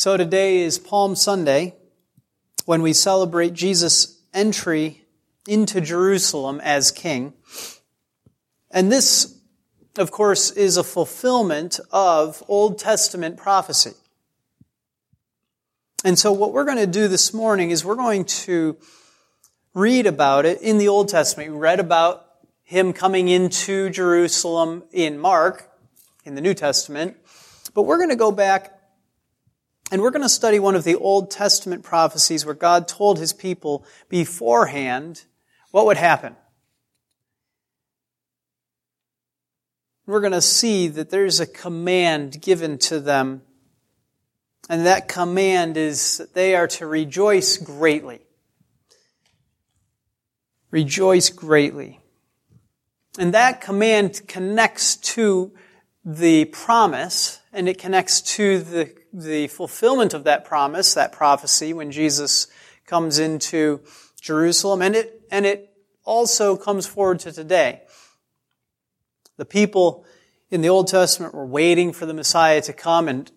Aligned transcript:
So 0.00 0.16
today 0.16 0.62
is 0.62 0.78
Palm 0.78 1.14
Sunday 1.14 1.74
when 2.64 2.80
we 2.80 2.94
celebrate 2.94 3.52
Jesus' 3.52 4.18
entry 4.32 5.04
into 5.46 5.82
Jerusalem 5.82 6.58
as 6.64 6.90
king. 6.90 7.34
And 8.70 8.90
this, 8.90 9.38
of 9.98 10.10
course, 10.10 10.52
is 10.52 10.78
a 10.78 10.82
fulfillment 10.82 11.80
of 11.90 12.42
Old 12.48 12.78
Testament 12.78 13.36
prophecy. 13.36 13.92
And 16.02 16.18
so 16.18 16.32
what 16.32 16.54
we're 16.54 16.64
going 16.64 16.78
to 16.78 16.86
do 16.86 17.06
this 17.06 17.34
morning 17.34 17.70
is 17.70 17.84
we're 17.84 17.94
going 17.94 18.24
to 18.24 18.78
read 19.74 20.06
about 20.06 20.46
it 20.46 20.62
in 20.62 20.78
the 20.78 20.88
Old 20.88 21.10
Testament. 21.10 21.52
We 21.52 21.58
read 21.58 21.78
about 21.78 22.24
him 22.62 22.94
coming 22.94 23.28
into 23.28 23.90
Jerusalem 23.90 24.82
in 24.92 25.18
Mark, 25.18 25.70
in 26.24 26.36
the 26.36 26.40
New 26.40 26.54
Testament. 26.54 27.18
But 27.74 27.82
we're 27.82 27.98
going 27.98 28.08
to 28.08 28.16
go 28.16 28.32
back 28.32 28.79
and 29.90 30.00
we're 30.00 30.10
going 30.10 30.22
to 30.22 30.28
study 30.28 30.58
one 30.58 30.76
of 30.76 30.84
the 30.84 30.96
Old 30.96 31.30
Testament 31.30 31.82
prophecies 31.82 32.46
where 32.46 32.54
God 32.54 32.86
told 32.86 33.18
his 33.18 33.32
people 33.32 33.84
beforehand 34.08 35.24
what 35.70 35.86
would 35.86 35.96
happen. 35.96 36.36
We're 40.06 40.20
going 40.20 40.32
to 40.32 40.42
see 40.42 40.88
that 40.88 41.10
there's 41.10 41.40
a 41.40 41.46
command 41.46 42.40
given 42.40 42.78
to 42.78 43.00
them, 43.00 43.42
and 44.68 44.86
that 44.86 45.08
command 45.08 45.76
is 45.76 46.18
that 46.18 46.34
they 46.34 46.54
are 46.54 46.66
to 46.68 46.86
rejoice 46.86 47.56
greatly. 47.56 48.20
Rejoice 50.70 51.30
greatly. 51.30 52.00
And 53.18 53.34
that 53.34 53.60
command 53.60 54.22
connects 54.28 54.96
to 54.96 55.52
the 56.04 56.46
promise, 56.46 57.40
and 57.52 57.68
it 57.68 57.78
connects 57.78 58.20
to 58.22 58.60
the, 58.60 58.92
the 59.12 59.48
fulfillment 59.48 60.14
of 60.14 60.24
that 60.24 60.44
promise, 60.44 60.94
that 60.94 61.12
prophecy, 61.12 61.72
when 61.72 61.90
Jesus 61.90 62.46
comes 62.86 63.18
into 63.18 63.80
Jerusalem, 64.20 64.82
and 64.82 64.96
it, 64.96 65.22
and 65.30 65.46
it 65.46 65.72
also 66.04 66.56
comes 66.56 66.86
forward 66.86 67.20
to 67.20 67.32
today. 67.32 67.82
The 69.36 69.44
people 69.44 70.04
in 70.50 70.60
the 70.60 70.68
Old 70.68 70.88
Testament 70.88 71.34
were 71.34 71.46
waiting 71.46 71.92
for 71.92 72.06
the 72.06 72.14
Messiah 72.14 72.60
to 72.62 72.72
come, 72.72 73.08
and 73.08 73.30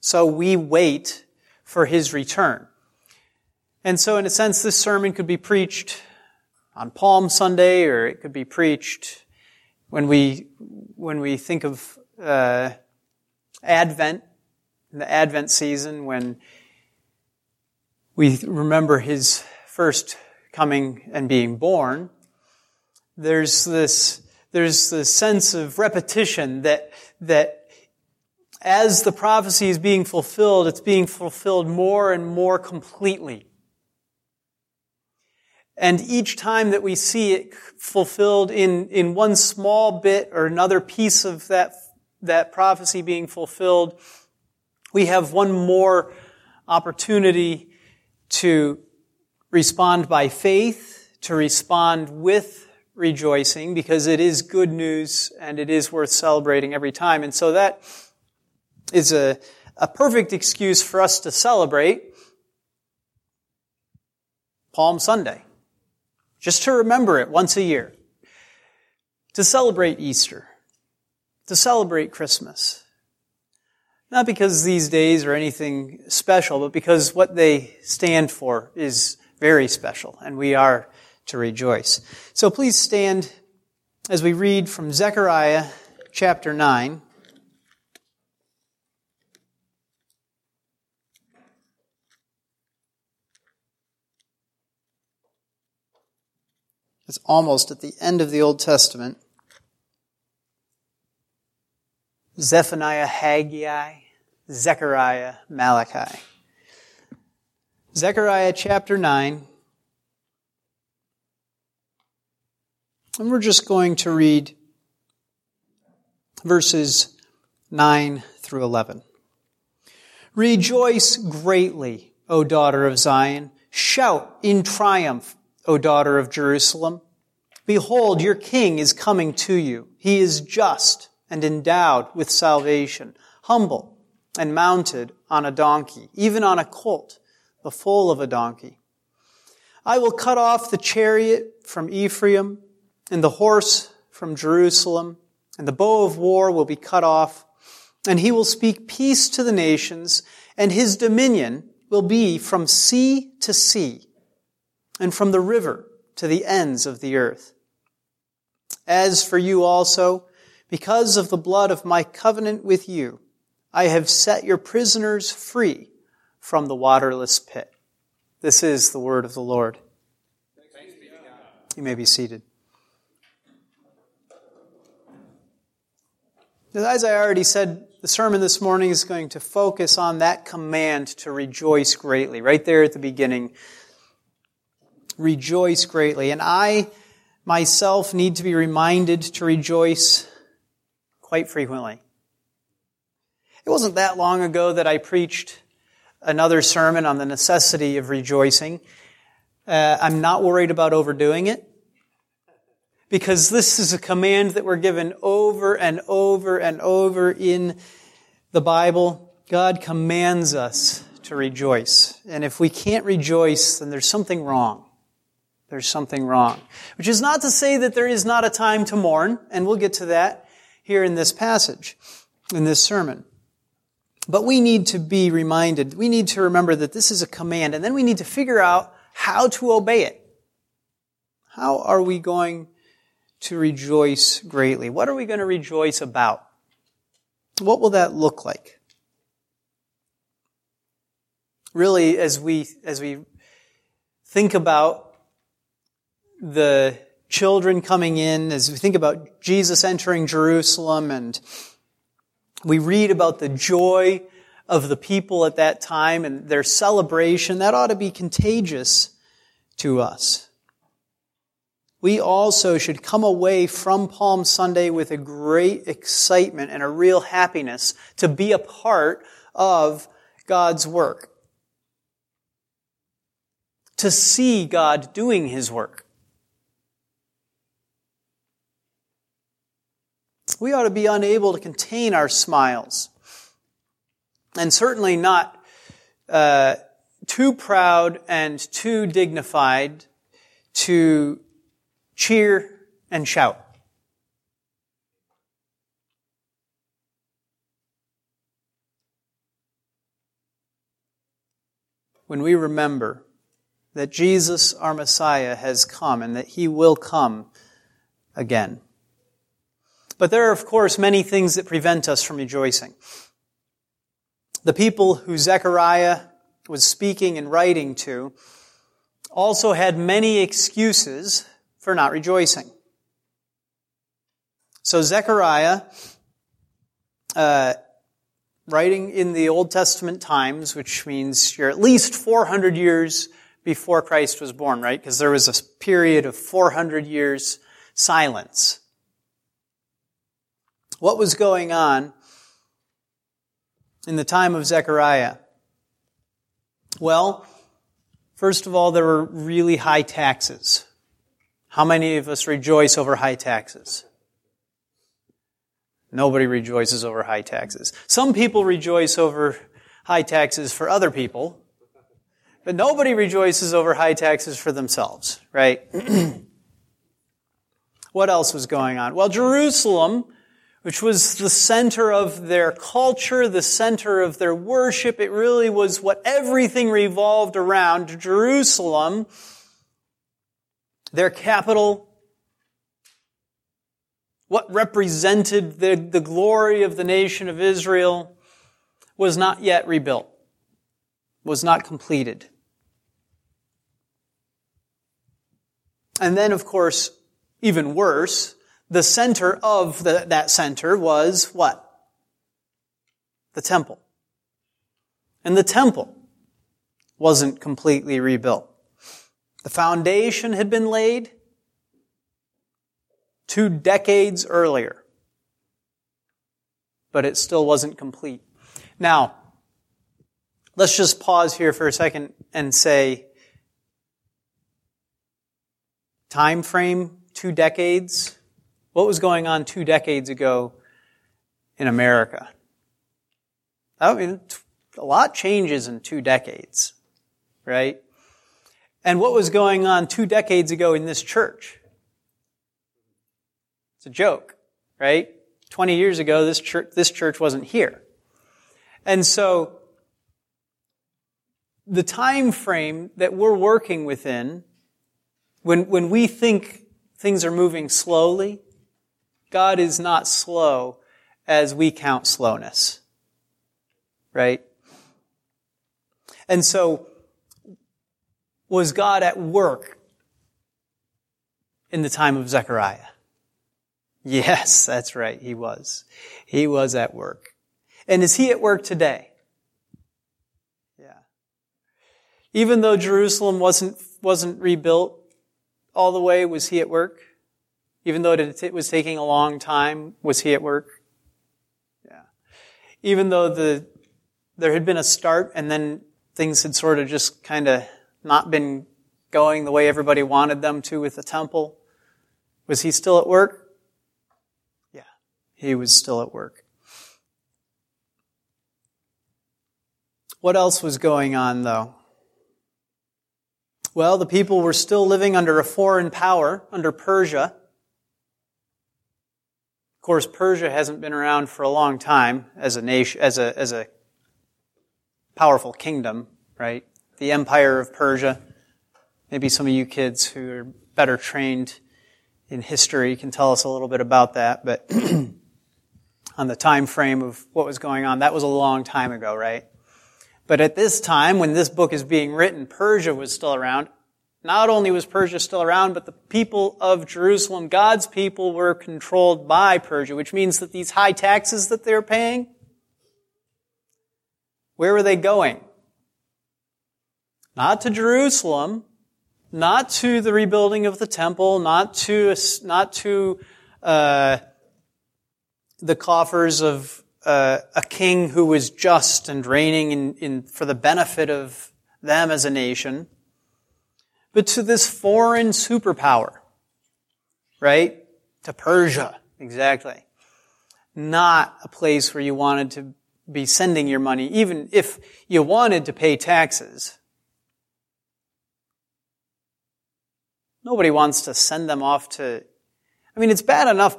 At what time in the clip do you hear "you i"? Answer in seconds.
162.88-163.88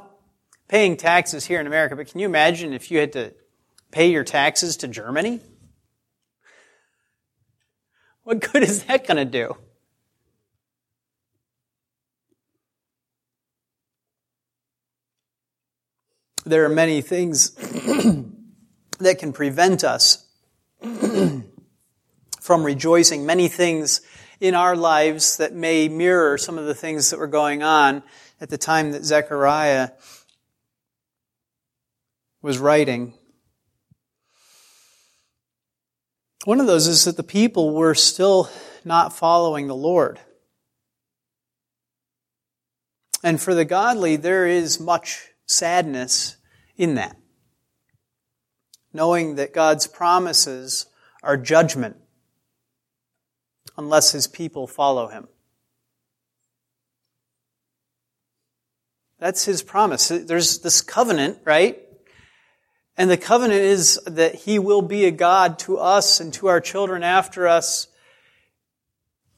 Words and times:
paying 0.68 0.98
taxes 0.98 1.46
here 1.46 1.60
in 1.60 1.68
America, 1.68 1.96
but 1.96 2.08
can 2.08 2.20
you 2.20 2.27
imagine 2.27 2.74
if 2.74 2.92
you 2.92 3.00
had 3.00 3.13
to 3.13 3.34
pay 3.92 4.12
your 4.12 4.24
taxes 4.24 4.77
to 4.77 4.88
Germany? 4.88 5.39
What 8.24 8.42
good 8.51 8.63
is 8.63 8.84
that 8.86 9.08
going 9.08 9.18
to 9.18 9.25
do? 9.25 9.56
There 16.46 16.64
are 16.64 16.70
many 16.70 17.02
things 17.02 17.50
that 19.00 19.18
can 19.18 19.34
prevent 19.34 19.84
us 19.84 20.28
from 22.40 22.64
rejoicing, 22.64 23.25
many 23.25 23.48
things 23.48 24.02
in 24.40 24.54
our 24.54 24.75
lives 24.75 25.38
that 25.38 25.54
may 25.54 25.90
mirror 25.90 26.38
some 26.38 26.60
of 26.60 26.66
the 26.66 26.75
things 26.75 27.10
that 27.10 27.18
were 27.18 27.25
going 27.25 27.64
on 27.64 28.04
at 28.40 28.50
the 28.50 28.60
time 28.60 28.92
that 28.92 29.04
Zechariah 29.04 29.90
was 32.44 32.60
writing. 32.60 33.16
One 36.44 36.60
of 36.60 36.68
those 36.68 36.86
is 36.86 37.06
that 37.06 37.18
the 37.18 37.24
people 37.24 37.74
were 37.74 37.96
still 37.96 38.52
not 38.84 39.18
following 39.18 39.66
the 39.66 39.75
Lord. 39.75 40.20
And 43.24 43.42
for 43.42 43.56
the 43.56 43.66
godly, 43.66 44.16
there 44.16 44.46
is 44.46 44.80
much 44.80 45.30
sadness 45.48 46.35
in 46.77 46.96
that. 46.96 47.17
Knowing 48.94 49.36
that 49.36 49.53
God's 49.53 49.88
promises 49.88 50.88
are 51.24 51.38
judgment 51.38 51.98
unless 53.77 54.12
his 54.12 54.27
people 54.27 54.67
follow 54.67 55.08
him. 55.08 55.27
That's 59.20 59.46
his 59.46 59.63
promise. 59.63 60.08
There's 60.10 60.60
this 60.60 60.82
covenant, 60.82 61.39
right? 61.46 61.82
And 62.98 63.10
the 63.10 63.17
covenant 63.17 63.62
is 63.62 64.00
that 64.05 64.36
He 64.36 64.58
will 64.60 64.82
be 64.82 65.05
a 65.05 65.12
God 65.12 65.60
to 65.60 65.77
us 65.77 66.20
and 66.20 66.34
to 66.36 66.48
our 66.48 66.62
children 66.62 67.03
after 67.03 67.48
us. 67.48 67.88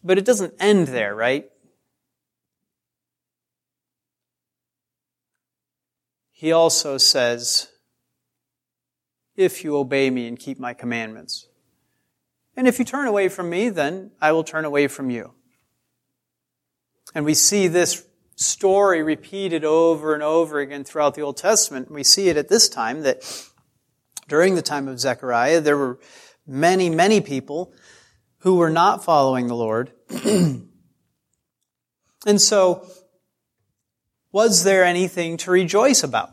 But 0.03 0.17
it 0.17 0.25
doesn't 0.25 0.53
end 0.59 0.87
there, 0.89 1.15
right? 1.15 1.49
He 6.37 6.51
also 6.51 6.99
says, 6.99 7.67
if 9.35 9.63
you 9.63 9.75
obey 9.75 10.11
me 10.11 10.27
and 10.27 10.37
keep 10.37 10.59
my 10.59 10.75
commandments. 10.75 11.47
And 12.55 12.67
if 12.67 12.77
you 12.77 12.85
turn 12.85 13.07
away 13.07 13.27
from 13.27 13.49
me, 13.49 13.69
then 13.69 14.11
I 14.21 14.33
will 14.33 14.43
turn 14.43 14.63
away 14.63 14.87
from 14.87 15.09
you. 15.09 15.33
And 17.15 17.25
we 17.25 17.33
see 17.33 17.67
this 17.67 18.05
story 18.35 19.01
repeated 19.01 19.65
over 19.65 20.13
and 20.13 20.21
over 20.21 20.59
again 20.59 20.83
throughout 20.83 21.15
the 21.15 21.23
Old 21.23 21.37
Testament. 21.37 21.89
We 21.89 22.03
see 22.03 22.29
it 22.29 22.37
at 22.37 22.49
this 22.49 22.69
time 22.69 23.01
that 23.01 23.23
during 24.27 24.53
the 24.53 24.61
time 24.61 24.87
of 24.87 24.99
Zechariah, 24.99 25.59
there 25.59 25.75
were 25.75 25.97
many, 26.45 26.91
many 26.91 27.19
people 27.19 27.73
who 28.41 28.57
were 28.57 28.69
not 28.69 29.03
following 29.03 29.47
the 29.47 29.55
Lord. 29.55 29.91
and 30.23 30.69
so, 32.37 32.87
was 34.37 34.63
there 34.63 34.85
anything 34.85 35.35
to 35.35 35.49
rejoice 35.49 36.03
about? 36.03 36.29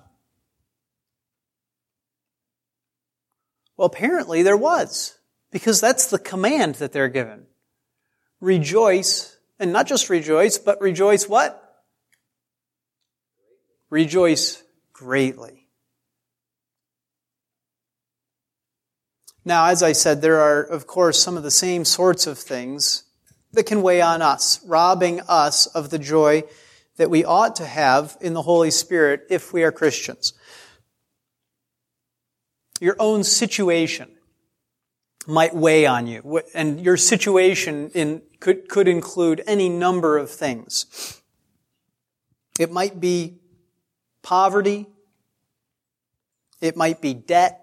Well, 3.78 3.86
apparently 3.86 4.42
there 4.42 4.58
was, 4.58 5.16
because 5.50 5.80
that's 5.80 6.08
the 6.08 6.18
command 6.18 6.74
that 6.74 6.92
they're 6.92 7.08
given. 7.08 7.46
Rejoice, 8.42 9.38
and 9.58 9.72
not 9.72 9.86
just 9.86 10.10
rejoice, 10.10 10.58
but 10.58 10.82
rejoice 10.82 11.26
what? 11.26 11.82
Rejoice 13.88 14.62
greatly. 14.92 15.66
Now, 19.46 19.68
as 19.68 19.82
I 19.82 19.92
said, 19.92 20.20
there 20.20 20.42
are, 20.42 20.60
of 20.60 20.86
course, 20.86 21.18
some 21.22 21.38
of 21.38 21.42
the 21.42 21.50
same 21.50 21.86
sorts 21.86 22.26
of 22.26 22.38
things 22.38 23.04
that 23.52 23.64
can 23.64 23.80
weigh 23.80 24.02
on 24.02 24.20
us, 24.20 24.62
robbing 24.66 25.22
us 25.26 25.68
of 25.68 25.88
the 25.88 25.98
joy 25.98 26.44
that 26.96 27.10
we 27.10 27.24
ought 27.24 27.56
to 27.56 27.66
have 27.66 28.16
in 28.20 28.34
the 28.34 28.42
Holy 28.42 28.70
Spirit 28.70 29.26
if 29.30 29.52
we 29.52 29.62
are 29.62 29.72
Christians. 29.72 30.32
Your 32.80 32.96
own 32.98 33.24
situation 33.24 34.10
might 35.26 35.54
weigh 35.54 35.86
on 35.86 36.06
you, 36.06 36.42
and 36.54 36.80
your 36.80 36.96
situation 36.96 37.90
in, 37.94 38.22
could, 38.40 38.68
could 38.68 38.88
include 38.88 39.42
any 39.46 39.68
number 39.68 40.18
of 40.18 40.30
things. 40.30 41.20
It 42.58 42.70
might 42.70 43.00
be 43.00 43.38
poverty. 44.22 44.86
It 46.60 46.76
might 46.76 47.00
be 47.00 47.14
debt. 47.14 47.60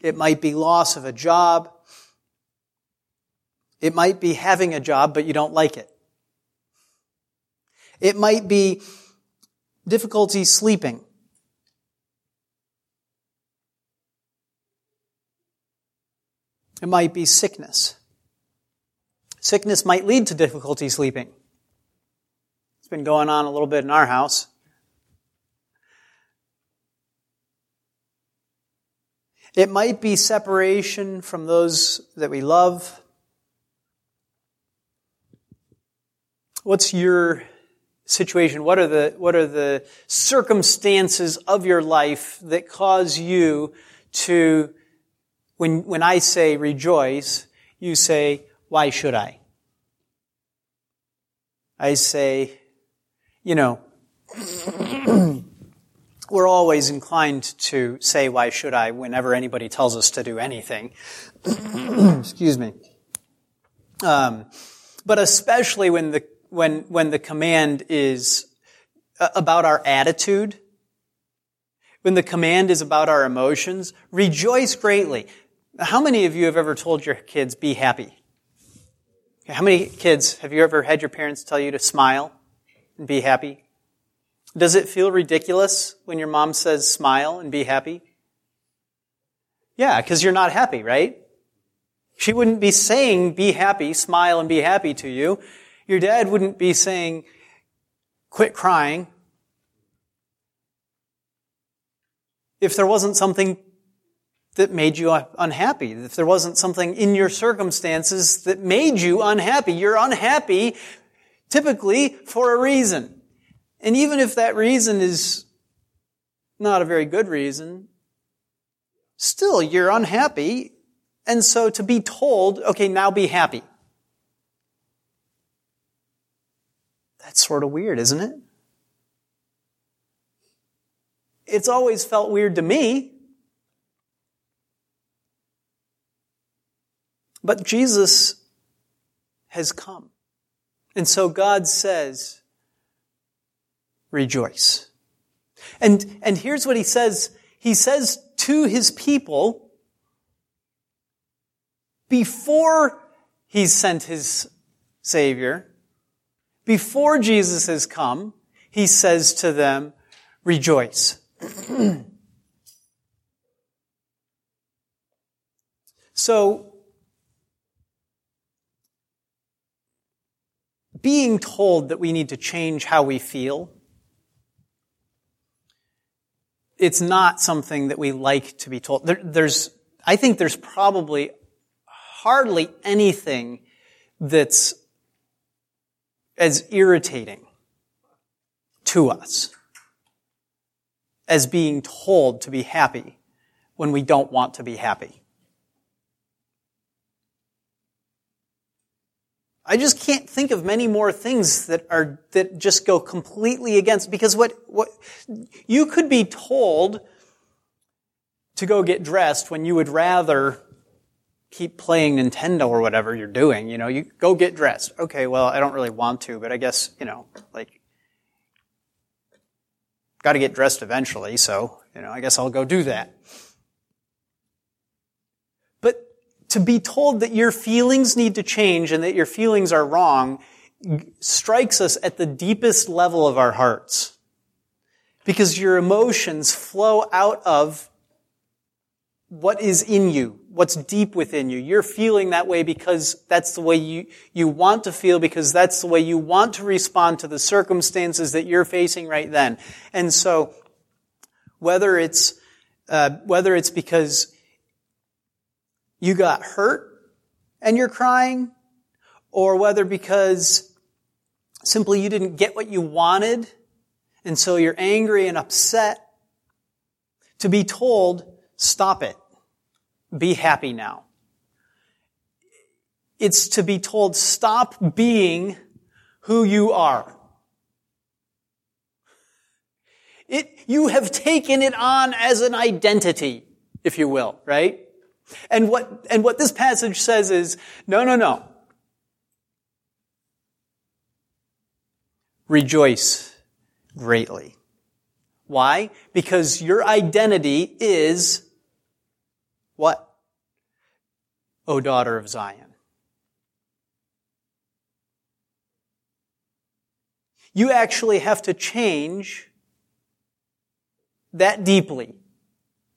It 0.00 0.16
might 0.16 0.40
be 0.40 0.54
loss 0.54 0.96
of 0.96 1.04
a 1.04 1.12
job. 1.12 1.72
It 3.80 3.94
might 3.94 4.20
be 4.20 4.34
having 4.34 4.74
a 4.74 4.80
job, 4.80 5.14
but 5.14 5.24
you 5.24 5.32
don't 5.32 5.52
like 5.52 5.76
it. 5.76 5.90
It 8.00 8.16
might 8.16 8.46
be 8.46 8.82
difficulty 9.86 10.44
sleeping. 10.44 11.04
It 16.80 16.88
might 16.88 17.12
be 17.12 17.24
sickness. 17.24 17.96
Sickness 19.40 19.84
might 19.84 20.04
lead 20.04 20.28
to 20.28 20.34
difficulty 20.34 20.88
sleeping. 20.88 21.28
It's 22.80 22.88
been 22.88 23.04
going 23.04 23.28
on 23.28 23.44
a 23.44 23.50
little 23.50 23.66
bit 23.66 23.84
in 23.84 23.90
our 23.90 24.06
house. 24.06 24.46
It 29.56 29.68
might 29.68 30.00
be 30.00 30.14
separation 30.14 31.20
from 31.20 31.46
those 31.46 32.00
that 32.16 32.30
we 32.30 32.42
love. 32.42 33.00
What's 36.62 36.94
your 36.94 37.42
situation? 38.08 38.64
What 38.64 38.78
are 38.78 38.86
the, 38.86 39.14
what 39.18 39.36
are 39.36 39.46
the 39.46 39.84
circumstances 40.06 41.36
of 41.36 41.66
your 41.66 41.82
life 41.82 42.38
that 42.42 42.68
cause 42.68 43.18
you 43.18 43.74
to, 44.12 44.74
when, 45.56 45.84
when 45.84 46.02
I 46.02 46.18
say 46.18 46.56
rejoice, 46.56 47.46
you 47.78 47.94
say, 47.94 48.44
why 48.68 48.90
should 48.90 49.14
I? 49.14 49.40
I 51.78 51.94
say, 51.94 52.58
you 53.44 53.54
know, 53.54 53.78
we're 56.30 56.48
always 56.48 56.90
inclined 56.90 57.42
to 57.58 57.98
say, 58.00 58.28
why 58.28 58.48
should 58.48 58.74
I, 58.74 58.90
whenever 58.90 59.34
anybody 59.34 59.68
tells 59.68 59.96
us 59.96 60.10
to 60.12 60.22
do 60.22 60.38
anything. 60.38 60.92
Excuse 61.44 62.58
me. 62.58 62.72
Um, 64.02 64.46
but 65.04 65.18
especially 65.18 65.90
when 65.90 66.10
the, 66.10 66.24
when, 66.50 66.80
when 66.88 67.10
the 67.10 67.18
command 67.18 67.84
is 67.88 68.46
uh, 69.20 69.28
about 69.34 69.64
our 69.64 69.82
attitude, 69.84 70.58
when 72.02 72.14
the 72.14 72.22
command 72.22 72.70
is 72.70 72.80
about 72.80 73.08
our 73.08 73.24
emotions, 73.24 73.92
rejoice 74.10 74.74
greatly. 74.74 75.26
How 75.78 76.00
many 76.00 76.24
of 76.24 76.34
you 76.34 76.46
have 76.46 76.56
ever 76.56 76.74
told 76.74 77.04
your 77.04 77.14
kids, 77.14 77.54
be 77.54 77.74
happy? 77.74 78.14
How 79.48 79.62
many 79.62 79.86
kids 79.86 80.38
have 80.38 80.52
you 80.52 80.62
ever 80.62 80.82
had 80.82 81.02
your 81.02 81.08
parents 81.08 81.42
tell 81.42 81.58
you 81.58 81.70
to 81.70 81.78
smile 81.78 82.32
and 82.98 83.06
be 83.06 83.20
happy? 83.20 83.64
Does 84.56 84.74
it 84.74 84.88
feel 84.88 85.10
ridiculous 85.10 85.94
when 86.04 86.18
your 86.18 86.28
mom 86.28 86.52
says 86.52 86.88
smile 86.88 87.38
and 87.38 87.50
be 87.50 87.64
happy? 87.64 88.02
Yeah, 89.76 90.00
because 90.00 90.22
you're 90.22 90.32
not 90.32 90.52
happy, 90.52 90.82
right? 90.82 91.18
She 92.16 92.32
wouldn't 92.32 92.60
be 92.60 92.72
saying 92.72 93.34
be 93.34 93.52
happy, 93.52 93.94
smile 93.94 94.40
and 94.40 94.48
be 94.48 94.60
happy 94.60 94.92
to 94.94 95.08
you. 95.08 95.38
Your 95.88 95.98
dad 95.98 96.28
wouldn't 96.28 96.58
be 96.58 96.74
saying 96.74 97.24
quit 98.28 98.52
crying 98.52 99.08
if 102.60 102.76
there 102.76 102.86
wasn't 102.86 103.16
something 103.16 103.56
that 104.56 104.70
made 104.70 104.98
you 104.98 105.16
unhappy, 105.38 105.92
if 105.92 106.14
there 106.14 106.26
wasn't 106.26 106.58
something 106.58 106.94
in 106.94 107.14
your 107.14 107.30
circumstances 107.30 108.42
that 108.44 108.58
made 108.58 109.00
you 109.00 109.22
unhappy. 109.22 109.72
You're 109.72 109.96
unhappy 109.96 110.76
typically 111.48 112.10
for 112.26 112.54
a 112.54 112.60
reason. 112.60 113.22
And 113.80 113.96
even 113.96 114.20
if 114.20 114.34
that 114.34 114.56
reason 114.56 115.00
is 115.00 115.46
not 116.58 116.82
a 116.82 116.84
very 116.84 117.06
good 117.06 117.28
reason, 117.28 117.88
still 119.16 119.62
you're 119.62 119.90
unhappy. 119.90 120.72
And 121.26 121.42
so 121.42 121.70
to 121.70 121.82
be 121.82 122.00
told, 122.00 122.58
okay, 122.58 122.88
now 122.88 123.10
be 123.10 123.28
happy. 123.28 123.62
That's 127.28 127.46
sort 127.46 127.62
of 127.62 127.70
weird, 127.72 127.98
isn't 127.98 128.20
it? 128.20 128.32
It's 131.46 131.68
always 131.68 132.02
felt 132.02 132.30
weird 132.30 132.54
to 132.54 132.62
me. 132.62 133.12
But 137.44 137.64
Jesus 137.64 138.36
has 139.48 139.72
come. 139.72 140.08
And 140.96 141.06
so 141.06 141.28
God 141.28 141.68
says, 141.68 142.40
rejoice. 144.10 144.88
And, 145.82 146.18
and 146.22 146.38
here's 146.38 146.66
what 146.66 146.78
he 146.78 146.82
says. 146.82 147.36
He 147.58 147.74
says 147.74 148.24
to 148.38 148.64
his 148.64 148.90
people 148.90 149.70
before 152.08 153.02
he 153.46 153.66
sent 153.66 154.04
his 154.04 154.48
Savior, 155.02 155.66
before 156.68 157.18
Jesus 157.18 157.66
has 157.66 157.86
come, 157.86 158.34
he 158.70 158.86
says 158.86 159.32
to 159.32 159.54
them, 159.54 159.94
rejoice. 160.44 161.18
so, 166.12 166.74
being 171.00 171.38
told 171.38 171.88
that 171.88 171.98
we 171.98 172.12
need 172.12 172.28
to 172.28 172.36
change 172.36 172.84
how 172.84 173.02
we 173.02 173.18
feel, 173.18 173.72
it's 176.76 177.00
not 177.00 177.40
something 177.40 177.88
that 177.88 177.98
we 177.98 178.12
like 178.12 178.58
to 178.58 178.68
be 178.68 178.78
told. 178.78 179.06
There, 179.06 179.20
there's, 179.24 179.70
I 180.04 180.16
think 180.16 180.36
there's 180.36 180.56
probably 180.56 181.30
hardly 181.86 182.68
anything 182.84 183.60
that's 184.20 184.74
as 186.38 186.66
irritating 186.70 187.46
to 188.84 189.10
us 189.10 189.54
as 191.26 191.46
being 191.46 191.82
told 191.82 192.40
to 192.40 192.50
be 192.50 192.62
happy 192.62 193.18
when 193.76 193.92
we 193.92 194.02
don't 194.02 194.32
want 194.32 194.54
to 194.54 194.62
be 194.62 194.76
happy. 194.76 195.20
I 199.66 199.76
just 199.76 200.00
can't 200.00 200.28
think 200.28 200.50
of 200.50 200.64
many 200.64 200.88
more 200.88 201.12
things 201.12 201.66
that 201.66 201.86
are, 201.90 202.18
that 202.30 202.56
just 202.56 202.86
go 202.86 202.98
completely 202.98 203.76
against, 203.76 204.10
because 204.10 204.34
what, 204.34 204.52
what, 204.66 204.88
you 205.66 205.84
could 205.84 206.08
be 206.08 206.24
told 206.24 207.00
to 208.56 208.64
go 208.64 208.82
get 208.82 209.02
dressed 209.02 209.50
when 209.50 209.66
you 209.66 209.74
would 209.74 209.90
rather 209.90 210.62
keep 211.50 211.78
playing 211.78 212.16
Nintendo 212.16 212.68
or 212.68 212.80
whatever 212.80 213.14
you're 213.14 213.26
doing. 213.26 213.68
You 213.68 213.78
know, 213.78 213.88
you 213.88 214.04
go 214.18 214.34
get 214.34 214.54
dressed. 214.54 214.92
Okay, 214.98 215.26
well, 215.26 215.46
I 215.46 215.60
don't 215.60 215.72
really 215.72 215.90
want 215.90 216.20
to, 216.22 216.38
but 216.38 216.52
I 216.52 216.56
guess, 216.56 216.90
you 217.00 217.06
know, 217.06 217.26
like, 217.52 217.80
got 220.22 220.34
to 220.34 220.38
get 220.38 220.52
dressed 220.52 220.82
eventually, 220.82 221.36
so, 221.36 221.78
you 221.94 222.02
know, 222.02 222.10
I 222.10 222.20
guess 222.20 222.38
I'll 222.38 222.50
go 222.50 222.64
do 222.64 222.82
that. 222.84 223.14
But 225.80 226.04
to 226.50 226.60
be 226.60 226.80
told 226.80 227.20
that 227.20 227.32
your 227.32 227.52
feelings 227.52 228.16
need 228.16 228.34
to 228.34 228.42
change 228.42 228.92
and 228.92 229.02
that 229.02 229.14
your 229.14 229.26
feelings 229.26 229.72
are 229.72 229.86
wrong 229.86 230.42
strikes 231.20 231.80
us 231.80 231.96
at 232.02 232.18
the 232.18 232.26
deepest 232.26 232.88
level 232.88 233.26
of 233.26 233.38
our 233.38 233.52
hearts. 233.52 234.18
Because 235.24 235.58
your 235.58 235.76
emotions 235.76 236.54
flow 236.54 237.04
out 237.12 237.42
of 237.44 237.90
what 239.28 239.60
is 239.60 239.82
in 239.82 240.10
you, 240.10 240.40
what's 240.48 240.74
deep 240.74 241.14
within 241.14 241.50
you. 241.50 241.58
You're 241.58 241.82
feeling 241.82 242.30
that 242.30 242.46
way 242.46 242.62
because 242.62 243.22
that's 243.28 243.54
the 243.54 243.60
way 243.60 243.76
you, 243.76 244.06
you 244.32 244.48
want 244.48 244.84
to 244.84 244.92
feel, 244.92 245.18
because 245.18 245.52
that's 245.52 245.80
the 245.80 245.86
way 245.86 246.00
you 246.00 246.16
want 246.16 246.54
to 246.54 246.64
respond 246.64 247.18
to 247.20 247.28
the 247.28 247.38
circumstances 247.38 248.32
that 248.32 248.46
you're 248.46 248.64
facing 248.64 249.06
right 249.06 249.30
then. 249.30 249.58
And 249.92 250.12
so, 250.12 250.54
whether 251.58 251.98
it's, 251.98 252.34
uh, 252.88 253.10
whether 253.24 253.54
it's 253.54 253.70
because 253.70 254.32
you 256.00 256.14
got 256.14 256.42
hurt 256.42 256.88
and 257.60 257.76
you're 257.76 257.88
crying, 257.88 258.52
or 259.30 259.56
whether 259.56 259.84
because 259.84 260.72
simply 261.64 262.00
you 262.00 262.08
didn't 262.08 262.36
get 262.36 262.56
what 262.56 262.68
you 262.68 262.80
wanted 262.80 263.46
and 264.24 264.38
so 264.38 264.56
you're 264.56 264.74
angry 264.76 265.28
and 265.28 265.38
upset, 265.38 266.04
to 267.38 267.48
be 267.48 267.64
told, 267.64 268.37
stop 268.58 269.02
it. 269.02 269.16
Be 270.16 270.34
happy 270.34 270.74
now. 270.74 271.04
It's 273.18 273.48
to 273.48 273.62
be 273.62 273.78
told, 273.78 274.14
stop 274.14 274.94
being 274.94 275.56
who 276.22 276.44
you 276.44 276.72
are. 276.72 277.16
It, 280.28 280.58
you 280.66 280.88
have 280.88 281.10
taken 281.10 281.62
it 281.62 281.74
on 281.74 282.12
as 282.14 282.42
an 282.42 282.54
identity, 282.54 283.44
if 283.82 283.98
you 283.98 284.08
will, 284.08 284.38
right? 284.44 284.80
And 285.50 285.68
what, 285.68 286.06
and 286.10 286.22
what 286.22 286.38
this 286.38 286.52
passage 286.52 287.00
says 287.00 287.30
is, 287.30 287.56
no, 287.86 288.04
no, 288.04 288.16
no. 288.16 288.44
Rejoice 292.46 293.34
greatly. 293.96 294.54
Why? 295.46 295.90
Because 296.12 296.62
your 296.62 296.84
identity 296.84 297.76
is 297.80 298.47
what? 299.78 300.12
O 301.68 301.80
daughter 301.80 302.18
of 302.18 302.28
Zion. 302.28 302.74
You 307.54 307.70
actually 307.70 308.18
have 308.18 308.42
to 308.42 308.54
change 308.54 309.50
that 311.32 311.62
deeply 311.62 312.16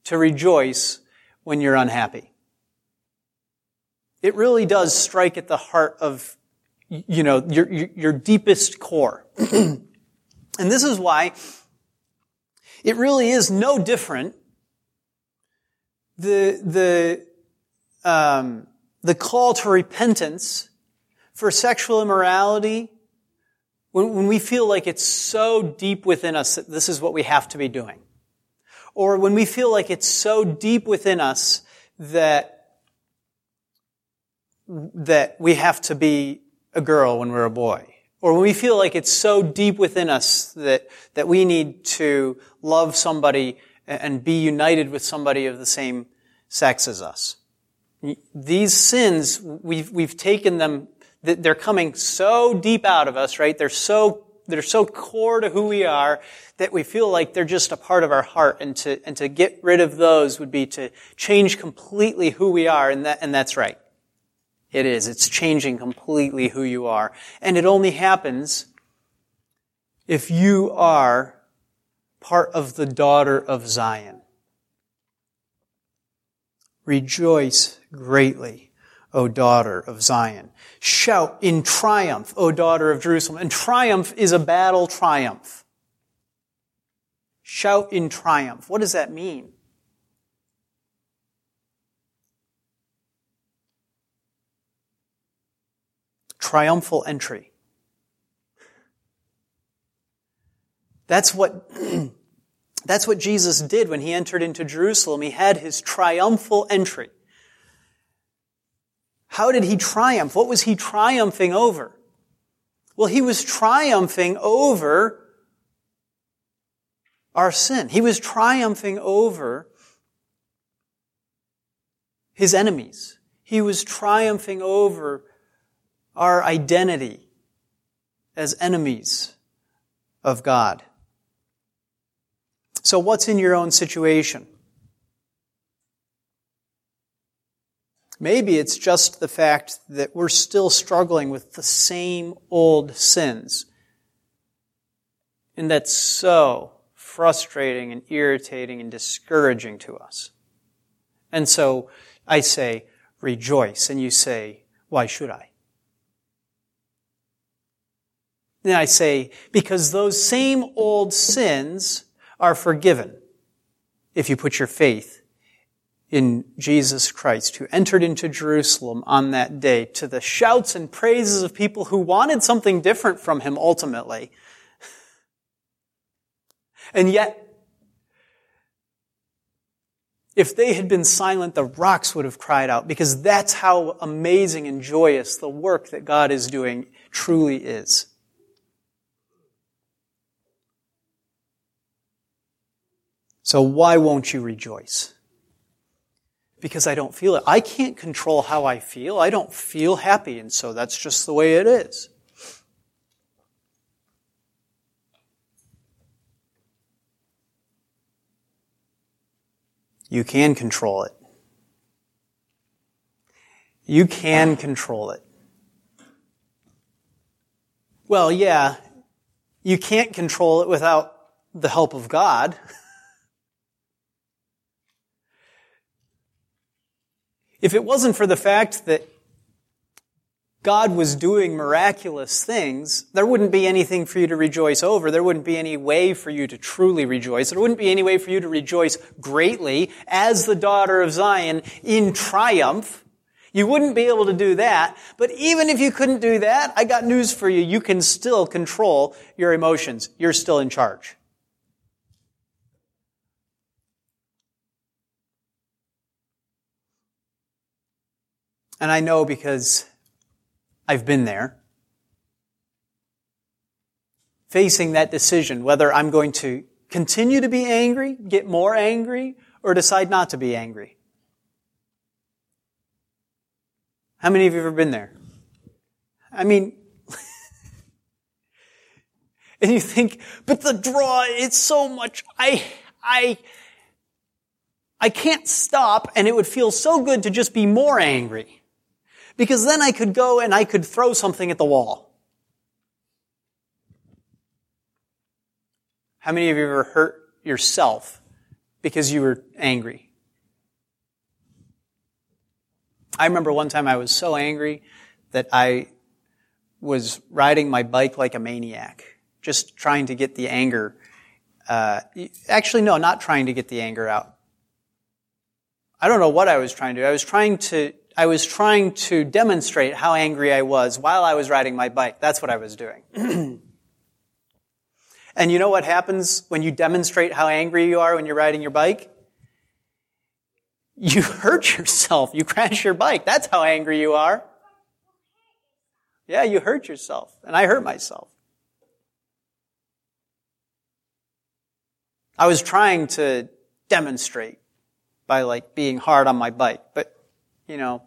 to 0.06 0.18
rejoice 0.18 1.00
when 1.44 1.62
you're 1.62 1.76
unhappy. 1.76 2.34
It 4.24 4.34
really 4.34 4.66
does 4.66 4.98
strike 4.98 5.38
at 5.38 5.48
the 5.48 5.58
heart 5.58 5.98
of, 6.02 6.36
you 6.90 7.22
know, 7.22 7.46
your, 7.48 7.72
your 7.72 8.14
deepest 8.14 8.80
core. 8.80 9.28
and 9.38 9.88
this 10.58 10.84
is 10.84 11.00
why 11.00 11.34
it 12.84 12.96
really 12.96 13.30
is 13.30 13.52
no 13.52 13.78
different. 13.78 14.36
The, 16.22 17.26
the, 18.04 18.10
um, 18.10 18.68
the 19.02 19.16
call 19.16 19.54
to 19.56 19.70
repentance 19.70 20.70
for 21.34 21.52
sexual 21.52 22.02
immorality, 22.02 22.90
when, 23.92 24.14
when 24.14 24.28
we 24.28 24.40
feel 24.40 24.68
like 24.68 24.88
it's 24.88 25.04
so 25.04 25.64
deep 25.64 26.06
within 26.06 26.36
us 26.36 26.56
that 26.56 26.70
this 26.70 26.90
is 26.90 27.02
what 27.02 27.14
we 27.14 27.24
have 27.24 27.48
to 27.50 27.58
be 27.58 27.68
doing 27.68 28.00
or 28.94 29.18
when 29.18 29.34
we 29.34 29.46
feel 29.46 29.72
like 29.72 29.90
it's 29.90 30.08
so 30.08 30.44
deep 30.44 30.86
within 30.86 31.20
us 31.20 31.62
that 31.98 32.58
that 34.68 35.36
we 35.40 35.56
have 35.56 35.82
to 35.82 35.96
be 35.96 36.42
a 36.74 36.82
girl 36.82 37.20
when 37.20 37.32
we're 37.32 37.44
a 37.44 37.50
boy. 37.50 37.86
Or 38.22 38.34
when 38.34 38.44
we 38.44 38.54
feel 38.54 38.78
like 38.78 38.96
it's 38.96 39.12
so 39.12 39.44
deep 39.44 39.78
within 39.78 40.10
us 40.10 40.54
that, 40.54 40.88
that 41.16 41.28
we 41.28 41.44
need 41.44 41.84
to 41.86 42.40
love 42.62 42.96
somebody 42.96 43.58
and 43.86 44.24
be 44.24 44.40
united 44.40 44.90
with 44.90 45.02
somebody 45.02 45.48
of 45.48 45.58
the 45.58 45.66
same 45.66 46.06
sex 46.52 46.86
as 46.88 47.02
us. 47.02 47.38
These 48.36 48.74
sins, 48.74 49.42
we've, 49.42 49.90
we've 49.90 50.18
taken 50.18 50.58
them, 50.58 50.90
they're 51.24 51.56
coming 51.56 51.94
so 51.94 52.54
deep 52.54 52.84
out 52.86 53.08
of 53.08 53.16
us, 53.16 53.40
right? 53.40 53.58
They're 53.58 53.70
so 53.70 54.26
they're 54.48 54.62
so 54.62 54.86
core 54.86 55.40
to 55.40 55.50
who 55.50 55.68
we 55.68 55.86
are 55.86 56.20
that 56.58 56.74
we 56.74 56.84
feel 56.84 57.10
like 57.10 57.34
they're 57.34 57.46
just 57.46 57.72
a 57.72 57.78
part 57.78 58.04
of 58.04 58.12
our 58.12 58.24
heart. 58.24 58.58
And 58.60 58.76
to, 58.78 59.00
and 59.06 59.16
to 59.18 59.30
get 59.30 59.60
rid 59.62 59.80
of 59.80 59.96
those 59.96 60.40
would 60.40 60.52
be 60.52 60.66
to 60.68 60.90
change 61.16 61.58
completely 61.58 62.32
who 62.32 62.52
we 62.52 62.68
are. 62.68 62.90
And 62.90 63.06
that, 63.06 63.20
and 63.22 63.34
that's 63.34 63.56
right. 63.56 63.78
It 64.72 64.86
is. 64.86 65.08
It's 65.08 65.30
changing 65.30 65.78
completely 65.78 66.50
who 66.50 66.64
you 66.64 66.88
are. 66.88 67.14
And 67.42 67.58
it 67.58 67.66
only 67.66 67.92
happens 67.92 68.66
if 70.08 70.30
you 70.32 70.72
are 70.72 71.40
part 72.20 72.50
of 72.54 72.76
the 72.76 72.86
daughter 72.86 73.40
of 73.40 73.68
Zion. 73.68 74.21
Rejoice 76.86 77.80
greatly, 77.92 78.72
O 79.14 79.28
daughter 79.28 79.80
of 79.80 80.02
Zion. 80.02 80.50
Shout 80.80 81.38
in 81.42 81.64
triumph, 81.64 82.34
O 82.36 82.52
daughter 82.52 82.92
of 82.92 83.02
Jerusalem. 83.02 83.42
And 83.42 83.52
triumph 83.52 84.14
is 84.18 84.32
a 84.32 84.40
battle 84.40 84.88
triumph. 84.88 85.64
Shout 87.44 87.92
in 87.92 88.10
triumph. 88.10 88.70
What 88.70 88.82
does 88.82 88.94
that 88.94 89.12
mean? 89.12 89.52
Triumphal 96.40 97.04
entry. 97.06 97.52
That's 101.08 101.36
what, 101.36 101.70
that's 102.86 103.08
what 103.08 103.20
Jesus 103.20 103.62
did 103.62 103.90
when 103.90 104.02
he 104.02 104.14
entered 104.14 104.42
into 104.42 104.64
Jerusalem. 104.66 105.22
He 105.22 105.32
had 105.32 105.58
his 105.58 105.82
triumphal 105.82 106.68
entry. 106.70 107.10
How 109.28 109.52
did 109.52 109.64
he 109.64 109.78
triumph? 109.78 110.36
What 110.36 110.48
was 110.48 110.64
he 110.64 110.76
triumphing 110.76 111.54
over? 111.54 111.98
Well, 112.96 113.08
he 113.08 113.22
was 113.22 113.44
triumphing 113.44 114.38
over 114.38 115.20
our 117.34 117.52
sin. 117.52 117.90
He 117.90 118.02
was 118.02 118.20
triumphing 118.20 119.00
over 119.00 119.70
his 122.34 122.54
enemies. 122.54 123.20
He 123.44 123.62
was 123.62 123.84
triumphing 123.84 124.62
over 124.62 125.24
our 126.16 126.44
identity 126.44 127.30
as 128.36 128.56
enemies 128.60 129.36
of 130.24 130.44
God. 130.44 130.84
So 132.82 133.00
what's 133.00 133.28
in 133.28 133.38
your 133.38 133.56
own 133.56 133.72
situation? 133.72 134.48
Maybe 138.20 138.58
it's 138.60 138.78
just 138.78 139.20
the 139.20 139.28
fact 139.28 139.80
that 139.90 140.16
we're 140.16 140.30
still 140.30 140.70
struggling 140.70 141.32
with 141.32 141.54
the 141.54 141.64
same 141.64 142.36
old 142.52 142.96
sins. 142.96 143.66
And 145.58 145.70
that's 145.70 145.92
so 145.92 146.74
frustrating 146.94 147.92
and 147.92 148.04
irritating 148.10 148.80
and 148.80 148.92
discouraging 148.92 149.80
to 149.80 149.98
us. 149.98 150.32
And 151.32 151.50
so 151.50 151.90
I 152.28 152.42
say, 152.42 152.86
rejoice. 153.22 153.90
And 153.90 154.00
you 154.00 154.12
say, 154.12 154.64
why 154.90 155.08
should 155.08 155.32
I? 155.32 155.50
Then 158.64 158.76
I 158.76 158.86
say, 158.86 159.32
because 159.52 159.92
those 159.92 160.24
same 160.24 160.64
old 160.76 161.14
sins 161.14 162.06
are 162.42 162.56
forgiven 162.56 163.16
if 164.14 164.30
you 164.30 164.36
put 164.36 164.60
your 164.60 164.68
faith 164.68 165.22
in 166.10 166.44
Jesus 166.58 167.10
Christ, 167.12 167.56
who 167.56 167.68
entered 167.72 168.04
into 168.04 168.28
Jerusalem 168.28 169.04
on 169.08 169.32
that 169.32 169.62
day 169.62 169.86
to 169.86 170.08
the 170.08 170.20
shouts 170.20 170.76
and 170.76 170.92
praises 170.92 171.42
of 171.42 171.54
people 171.54 171.86
who 171.86 172.00
wanted 172.00 172.44
something 172.44 172.82
different 172.82 173.22
from 173.22 173.40
him 173.40 173.58
ultimately. 173.58 174.32
And 176.94 177.10
yet, 177.10 177.48
if 180.36 180.56
they 180.56 180.74
had 180.74 180.90
been 180.90 181.06
silent, 181.06 181.56
the 181.56 181.64
rocks 181.64 182.14
would 182.16 182.26
have 182.26 182.38
cried 182.38 182.70
out 182.70 182.88
because 182.88 183.22
that's 183.22 183.54
how 183.54 183.98
amazing 184.02 184.68
and 184.68 184.82
joyous 184.82 185.38
the 185.38 185.50
work 185.50 185.90
that 185.90 186.04
God 186.04 186.32
is 186.32 186.48
doing 186.48 186.88
truly 187.12 187.58
is. 187.58 188.11
So 193.52 193.62
why 193.62 193.98
won't 193.98 194.34
you 194.34 194.42
rejoice? 194.42 195.14
because 196.62 196.88
I 196.88 196.96
don't 196.96 197.14
feel 197.14 197.36
it. 197.36 197.44
I 197.46 197.60
can't 197.60 197.98
control 197.98 198.44
how 198.44 198.66
I 198.66 198.80
feel. 198.80 199.20
I 199.20 199.30
don't 199.30 199.54
feel 199.54 199.98
happy, 199.98 200.40
and 200.40 200.54
so 200.54 200.74
that's 200.74 200.98
just 200.98 201.26
the 201.26 201.34
way 201.34 201.56
it 201.56 201.68
is. 201.68 202.10
You 210.10 210.24
can 210.24 210.56
control 210.56 211.04
it. 211.04 211.12
You 213.86 214.06
can 214.06 214.56
control 214.56 215.12
it. 215.12 215.22
Well, 218.08 218.32
yeah, 218.32 218.76
you 219.64 219.78
can't 219.78 220.14
control 220.14 220.62
it 220.62 220.70
without 220.70 221.16
the 221.54 221.70
help 221.70 221.94
of 221.94 222.08
God. 222.08 222.56
If 227.62 227.74
it 227.74 227.84
wasn't 227.84 228.16
for 228.16 228.26
the 228.26 228.36
fact 228.36 228.86
that 228.86 229.08
God 230.64 230.96
was 230.96 231.16
doing 231.16 231.56
miraculous 231.56 232.44
things, 232.44 233.06
there 233.14 233.26
wouldn't 233.26 233.52
be 233.52 233.66
anything 233.66 234.06
for 234.06 234.20
you 234.20 234.28
to 234.28 234.36
rejoice 234.36 234.84
over. 234.84 235.10
There 235.10 235.24
wouldn't 235.24 235.46
be 235.46 235.58
any 235.58 235.76
way 235.76 236.14
for 236.14 236.30
you 236.30 236.46
to 236.48 236.58
truly 236.58 237.06
rejoice. 237.06 237.50
There 237.50 237.60
wouldn't 237.60 237.80
be 237.80 237.90
any 237.90 238.04
way 238.04 238.20
for 238.20 238.30
you 238.30 238.40
to 238.40 238.48
rejoice 238.48 238.98
greatly 239.20 239.90
as 240.08 240.46
the 240.46 240.56
daughter 240.56 241.02
of 241.02 241.12
Zion 241.12 241.64
in 241.84 242.14
triumph. 242.14 243.04
You 243.54 243.66
wouldn't 243.66 243.96
be 243.96 244.04
able 244.04 244.28
to 244.28 244.34
do 244.34 244.56
that. 244.56 244.98
But 245.18 245.32
even 245.32 245.68
if 245.70 245.80
you 245.80 245.92
couldn't 245.92 246.20
do 246.20 246.40
that, 246.40 246.74
I 246.76 246.84
got 246.84 247.06
news 247.06 247.34
for 247.34 247.50
you. 247.50 247.62
You 247.62 247.82
can 247.82 248.02
still 248.02 248.46
control 248.46 249.16
your 249.38 249.54
emotions. 249.54 250.10
You're 250.18 250.34
still 250.34 250.60
in 250.60 250.70
charge. 250.70 251.16
And 258.82 258.92
I 258.92 259.00
know 259.00 259.26
because 259.26 259.86
I've 260.88 261.06
been 261.06 261.24
there. 261.24 261.58
Facing 264.50 264.94
that 264.94 265.12
decision, 265.12 265.64
whether 265.64 265.94
I'm 265.94 266.10
going 266.10 266.32
to 266.34 266.64
continue 266.90 267.42
to 267.42 267.48
be 267.48 267.64
angry, 267.64 268.16
get 268.16 268.48
more 268.48 268.76
angry, 268.76 269.38
or 269.62 269.76
decide 269.76 270.10
not 270.10 270.32
to 270.32 270.38
be 270.38 270.56
angry. 270.56 270.98
How 274.18 274.32
many 274.32 274.48
of 274.48 274.54
you 274.54 274.60
have 274.60 274.66
ever 274.66 274.76
been 274.76 274.92
there? 274.92 275.14
I 276.32 276.44
mean, 276.44 276.74
and 279.62 279.72
you 279.72 279.80
think, 279.80 280.20
but 280.48 280.62
the 280.62 280.74
draw, 280.74 281.24
it's 281.28 281.58
so 281.58 281.88
much, 281.88 282.24
I, 282.38 282.64
I, 283.04 283.38
I 285.00 285.10
can't 285.10 285.48
stop, 285.48 286.12
and 286.16 286.28
it 286.28 286.36
would 286.36 286.48
feel 286.48 286.72
so 286.72 287.04
good 287.04 287.24
to 287.24 287.30
just 287.30 287.54
be 287.54 287.68
more 287.68 288.00
angry. 288.00 288.61
Because 289.42 289.66
then 289.66 289.82
I 289.82 289.92
could 289.92 290.14
go 290.14 290.40
and 290.40 290.54
I 290.54 290.66
could 290.66 290.86
throw 290.86 291.14
something 291.14 291.50
at 291.50 291.58
the 291.58 291.66
wall. 291.66 292.14
How 296.20 296.32
many 296.32 296.52
of 296.52 296.58
you 296.58 296.64
ever 296.64 296.84
hurt 296.84 297.24
yourself 297.44 298.22
because 298.84 299.12
you 299.12 299.22
were 299.22 299.44
angry? 299.58 300.12
I 303.18 303.26
remember 303.26 303.52
one 303.52 303.68
time 303.68 303.88
I 303.88 303.98
was 303.98 304.12
so 304.12 304.36
angry 304.36 304.84
that 305.32 305.48
I 305.52 305.88
was 306.80 307.20
riding 307.32 307.68
my 307.68 307.82
bike 307.82 308.20
like 308.20 308.36
a 308.36 308.40
maniac, 308.40 309.04
just 309.42 309.76
trying 309.76 310.06
to 310.06 310.14
get 310.14 310.36
the 310.36 310.50
anger. 310.50 310.96
Uh, 311.68 312.02
actually, 312.48 312.84
no, 312.84 312.98
not 312.98 313.22
trying 313.22 313.48
to 313.48 313.54
get 313.54 313.70
the 313.70 313.82
anger 313.82 314.08
out. 314.08 314.36
I 316.00 316.08
don't 316.08 316.20
know 316.20 316.30
what 316.30 316.48
I 316.48 316.60
was 316.60 316.72
trying 316.72 316.94
to 316.94 317.02
do. 317.02 317.08
I 317.08 317.12
was 317.12 317.24
trying 317.24 317.58
to 317.58 317.94
I 318.22 318.28
was 318.28 318.46
trying 318.46 318.94
to 319.10 319.24
demonstrate 319.24 319.96
how 319.96 320.14
angry 320.14 320.54
I 320.54 320.62
was 320.62 321.00
while 321.00 321.24
I 321.24 321.34
was 321.34 321.50
riding 321.50 321.76
my 321.76 321.90
bike. 321.90 322.20
That's 322.20 322.40
what 322.40 322.52
I 322.52 322.58
was 322.58 322.76
doing. 322.76 323.02
and 325.36 325.52
you 325.52 325.58
know 325.58 325.70
what 325.70 325.84
happens 325.84 326.44
when 326.48 326.62
you 326.62 326.70
demonstrate 326.70 327.34
how 327.34 327.48
angry 327.48 327.88
you 327.88 328.00
are 328.00 328.16
when 328.16 328.28
you're 328.28 328.36
riding 328.36 328.62
your 328.62 328.70
bike? 328.70 329.10
You 330.96 331.24
hurt 331.42 331.80
yourself. 331.80 332.30
You 332.36 332.46
crash 332.46 332.86
your 332.86 332.94
bike. 332.94 333.26
That's 333.26 333.48
how 333.48 333.64
angry 333.64 334.00
you 334.00 334.14
are. 334.14 334.44
Yeah, 336.28 336.44
you 336.44 336.60
hurt 336.60 336.88
yourself. 336.88 337.36
And 337.44 337.56
I 337.56 337.66
hurt 337.66 337.84
myself. 337.84 338.30
I 342.38 342.46
was 342.46 342.62
trying 342.62 343.08
to 343.18 343.50
demonstrate 343.90 344.60
by 345.26 345.42
like 345.42 345.74
being 345.74 345.98
hard 345.98 346.28
on 346.28 346.36
my 346.36 346.52
bike, 346.52 346.82
but 346.94 347.16
you 347.68 347.78
know, 347.78 348.04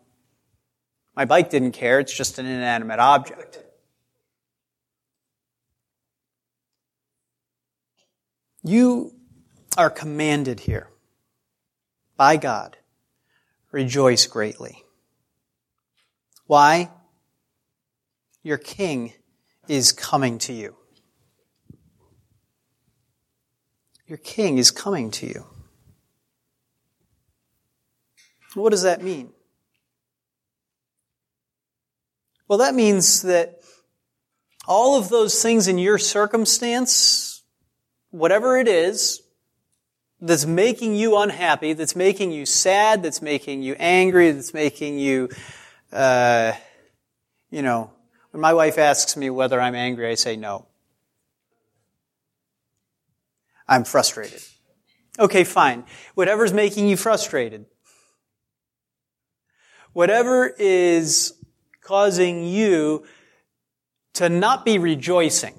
my 1.16 1.24
bike 1.24 1.50
didn't 1.50 1.72
care. 1.72 2.00
It's 2.00 2.14
just 2.14 2.38
an 2.38 2.46
inanimate 2.46 2.98
object. 2.98 3.58
You 8.62 9.14
are 9.76 9.90
commanded 9.90 10.60
here 10.60 10.88
by 12.16 12.38
God, 12.38 12.78
rejoice 13.70 14.26
greatly. 14.26 14.84
Why? 16.46 16.90
Your 18.42 18.58
king 18.58 19.12
is 19.68 19.92
coming 19.92 20.38
to 20.38 20.52
you. 20.52 20.76
Your 24.06 24.18
king 24.18 24.58
is 24.58 24.70
coming 24.70 25.10
to 25.12 25.26
you. 25.26 25.46
What 28.54 28.70
does 28.70 28.82
that 28.82 29.02
mean? 29.02 29.33
Well, 32.54 32.64
that 32.64 32.76
means 32.76 33.22
that 33.22 33.58
all 34.64 34.96
of 34.96 35.08
those 35.08 35.42
things 35.42 35.66
in 35.66 35.76
your 35.76 35.98
circumstance, 35.98 37.42
whatever 38.12 38.56
it 38.56 38.68
is, 38.68 39.20
that's 40.20 40.46
making 40.46 40.94
you 40.94 41.16
unhappy, 41.18 41.72
that's 41.72 41.96
making 41.96 42.30
you 42.30 42.46
sad, 42.46 43.02
that's 43.02 43.20
making 43.20 43.64
you 43.64 43.74
angry, 43.80 44.30
that's 44.30 44.54
making 44.54 45.00
you, 45.00 45.30
uh, 45.92 46.52
you 47.50 47.62
know, 47.62 47.90
when 48.30 48.40
my 48.40 48.54
wife 48.54 48.78
asks 48.78 49.16
me 49.16 49.30
whether 49.30 49.60
I'm 49.60 49.74
angry, 49.74 50.08
I 50.08 50.14
say 50.14 50.36
no. 50.36 50.68
I'm 53.66 53.82
frustrated. 53.82 54.42
Okay, 55.18 55.42
fine. 55.42 55.82
Whatever's 56.14 56.52
making 56.52 56.86
you 56.86 56.96
frustrated. 56.96 57.66
Whatever 59.92 60.54
is 60.56 61.34
causing 61.84 62.44
you 62.44 63.04
to 64.14 64.28
not 64.28 64.64
be 64.64 64.78
rejoicing. 64.78 65.54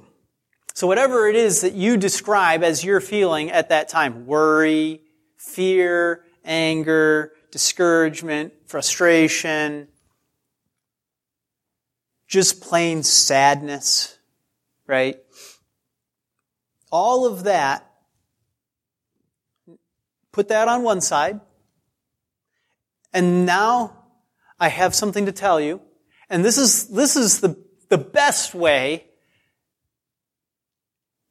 So 0.74 0.88
whatever 0.88 1.30
it 1.30 1.38
is 1.38 1.62
that 1.62 1.74
you 1.74 1.96
describe 1.96 2.64
as 2.64 2.84
you're 2.84 3.00
feeling 3.00 3.50
at 3.52 3.70
that 3.70 3.88
time, 3.88 4.26
worry, 4.26 5.02
fear, 5.38 6.26
anger, 6.44 7.32
discouragement, 7.52 8.52
frustration, 8.66 9.88
just 12.28 12.62
plain 12.62 13.04
sadness, 13.04 14.18
right? 14.88 15.18
All 16.92 17.26
of 17.26 17.44
that, 17.44 17.90
put 20.32 20.50
that 20.50 20.68
on 20.68 20.84
one 20.84 21.00
side. 21.00 21.40
And 23.14 23.46
now 23.46 24.04
I 24.60 24.68
have 24.68 24.94
something 24.94 25.26
to 25.28 25.32
tell 25.32 25.62
you. 25.62 25.82
And 26.30 26.44
this 26.44 26.58
is, 26.58 26.88
this 26.88 27.16
is 27.16 27.42
the, 27.42 27.56
the 27.90 27.98
best 27.98 28.54
way. 28.54 29.06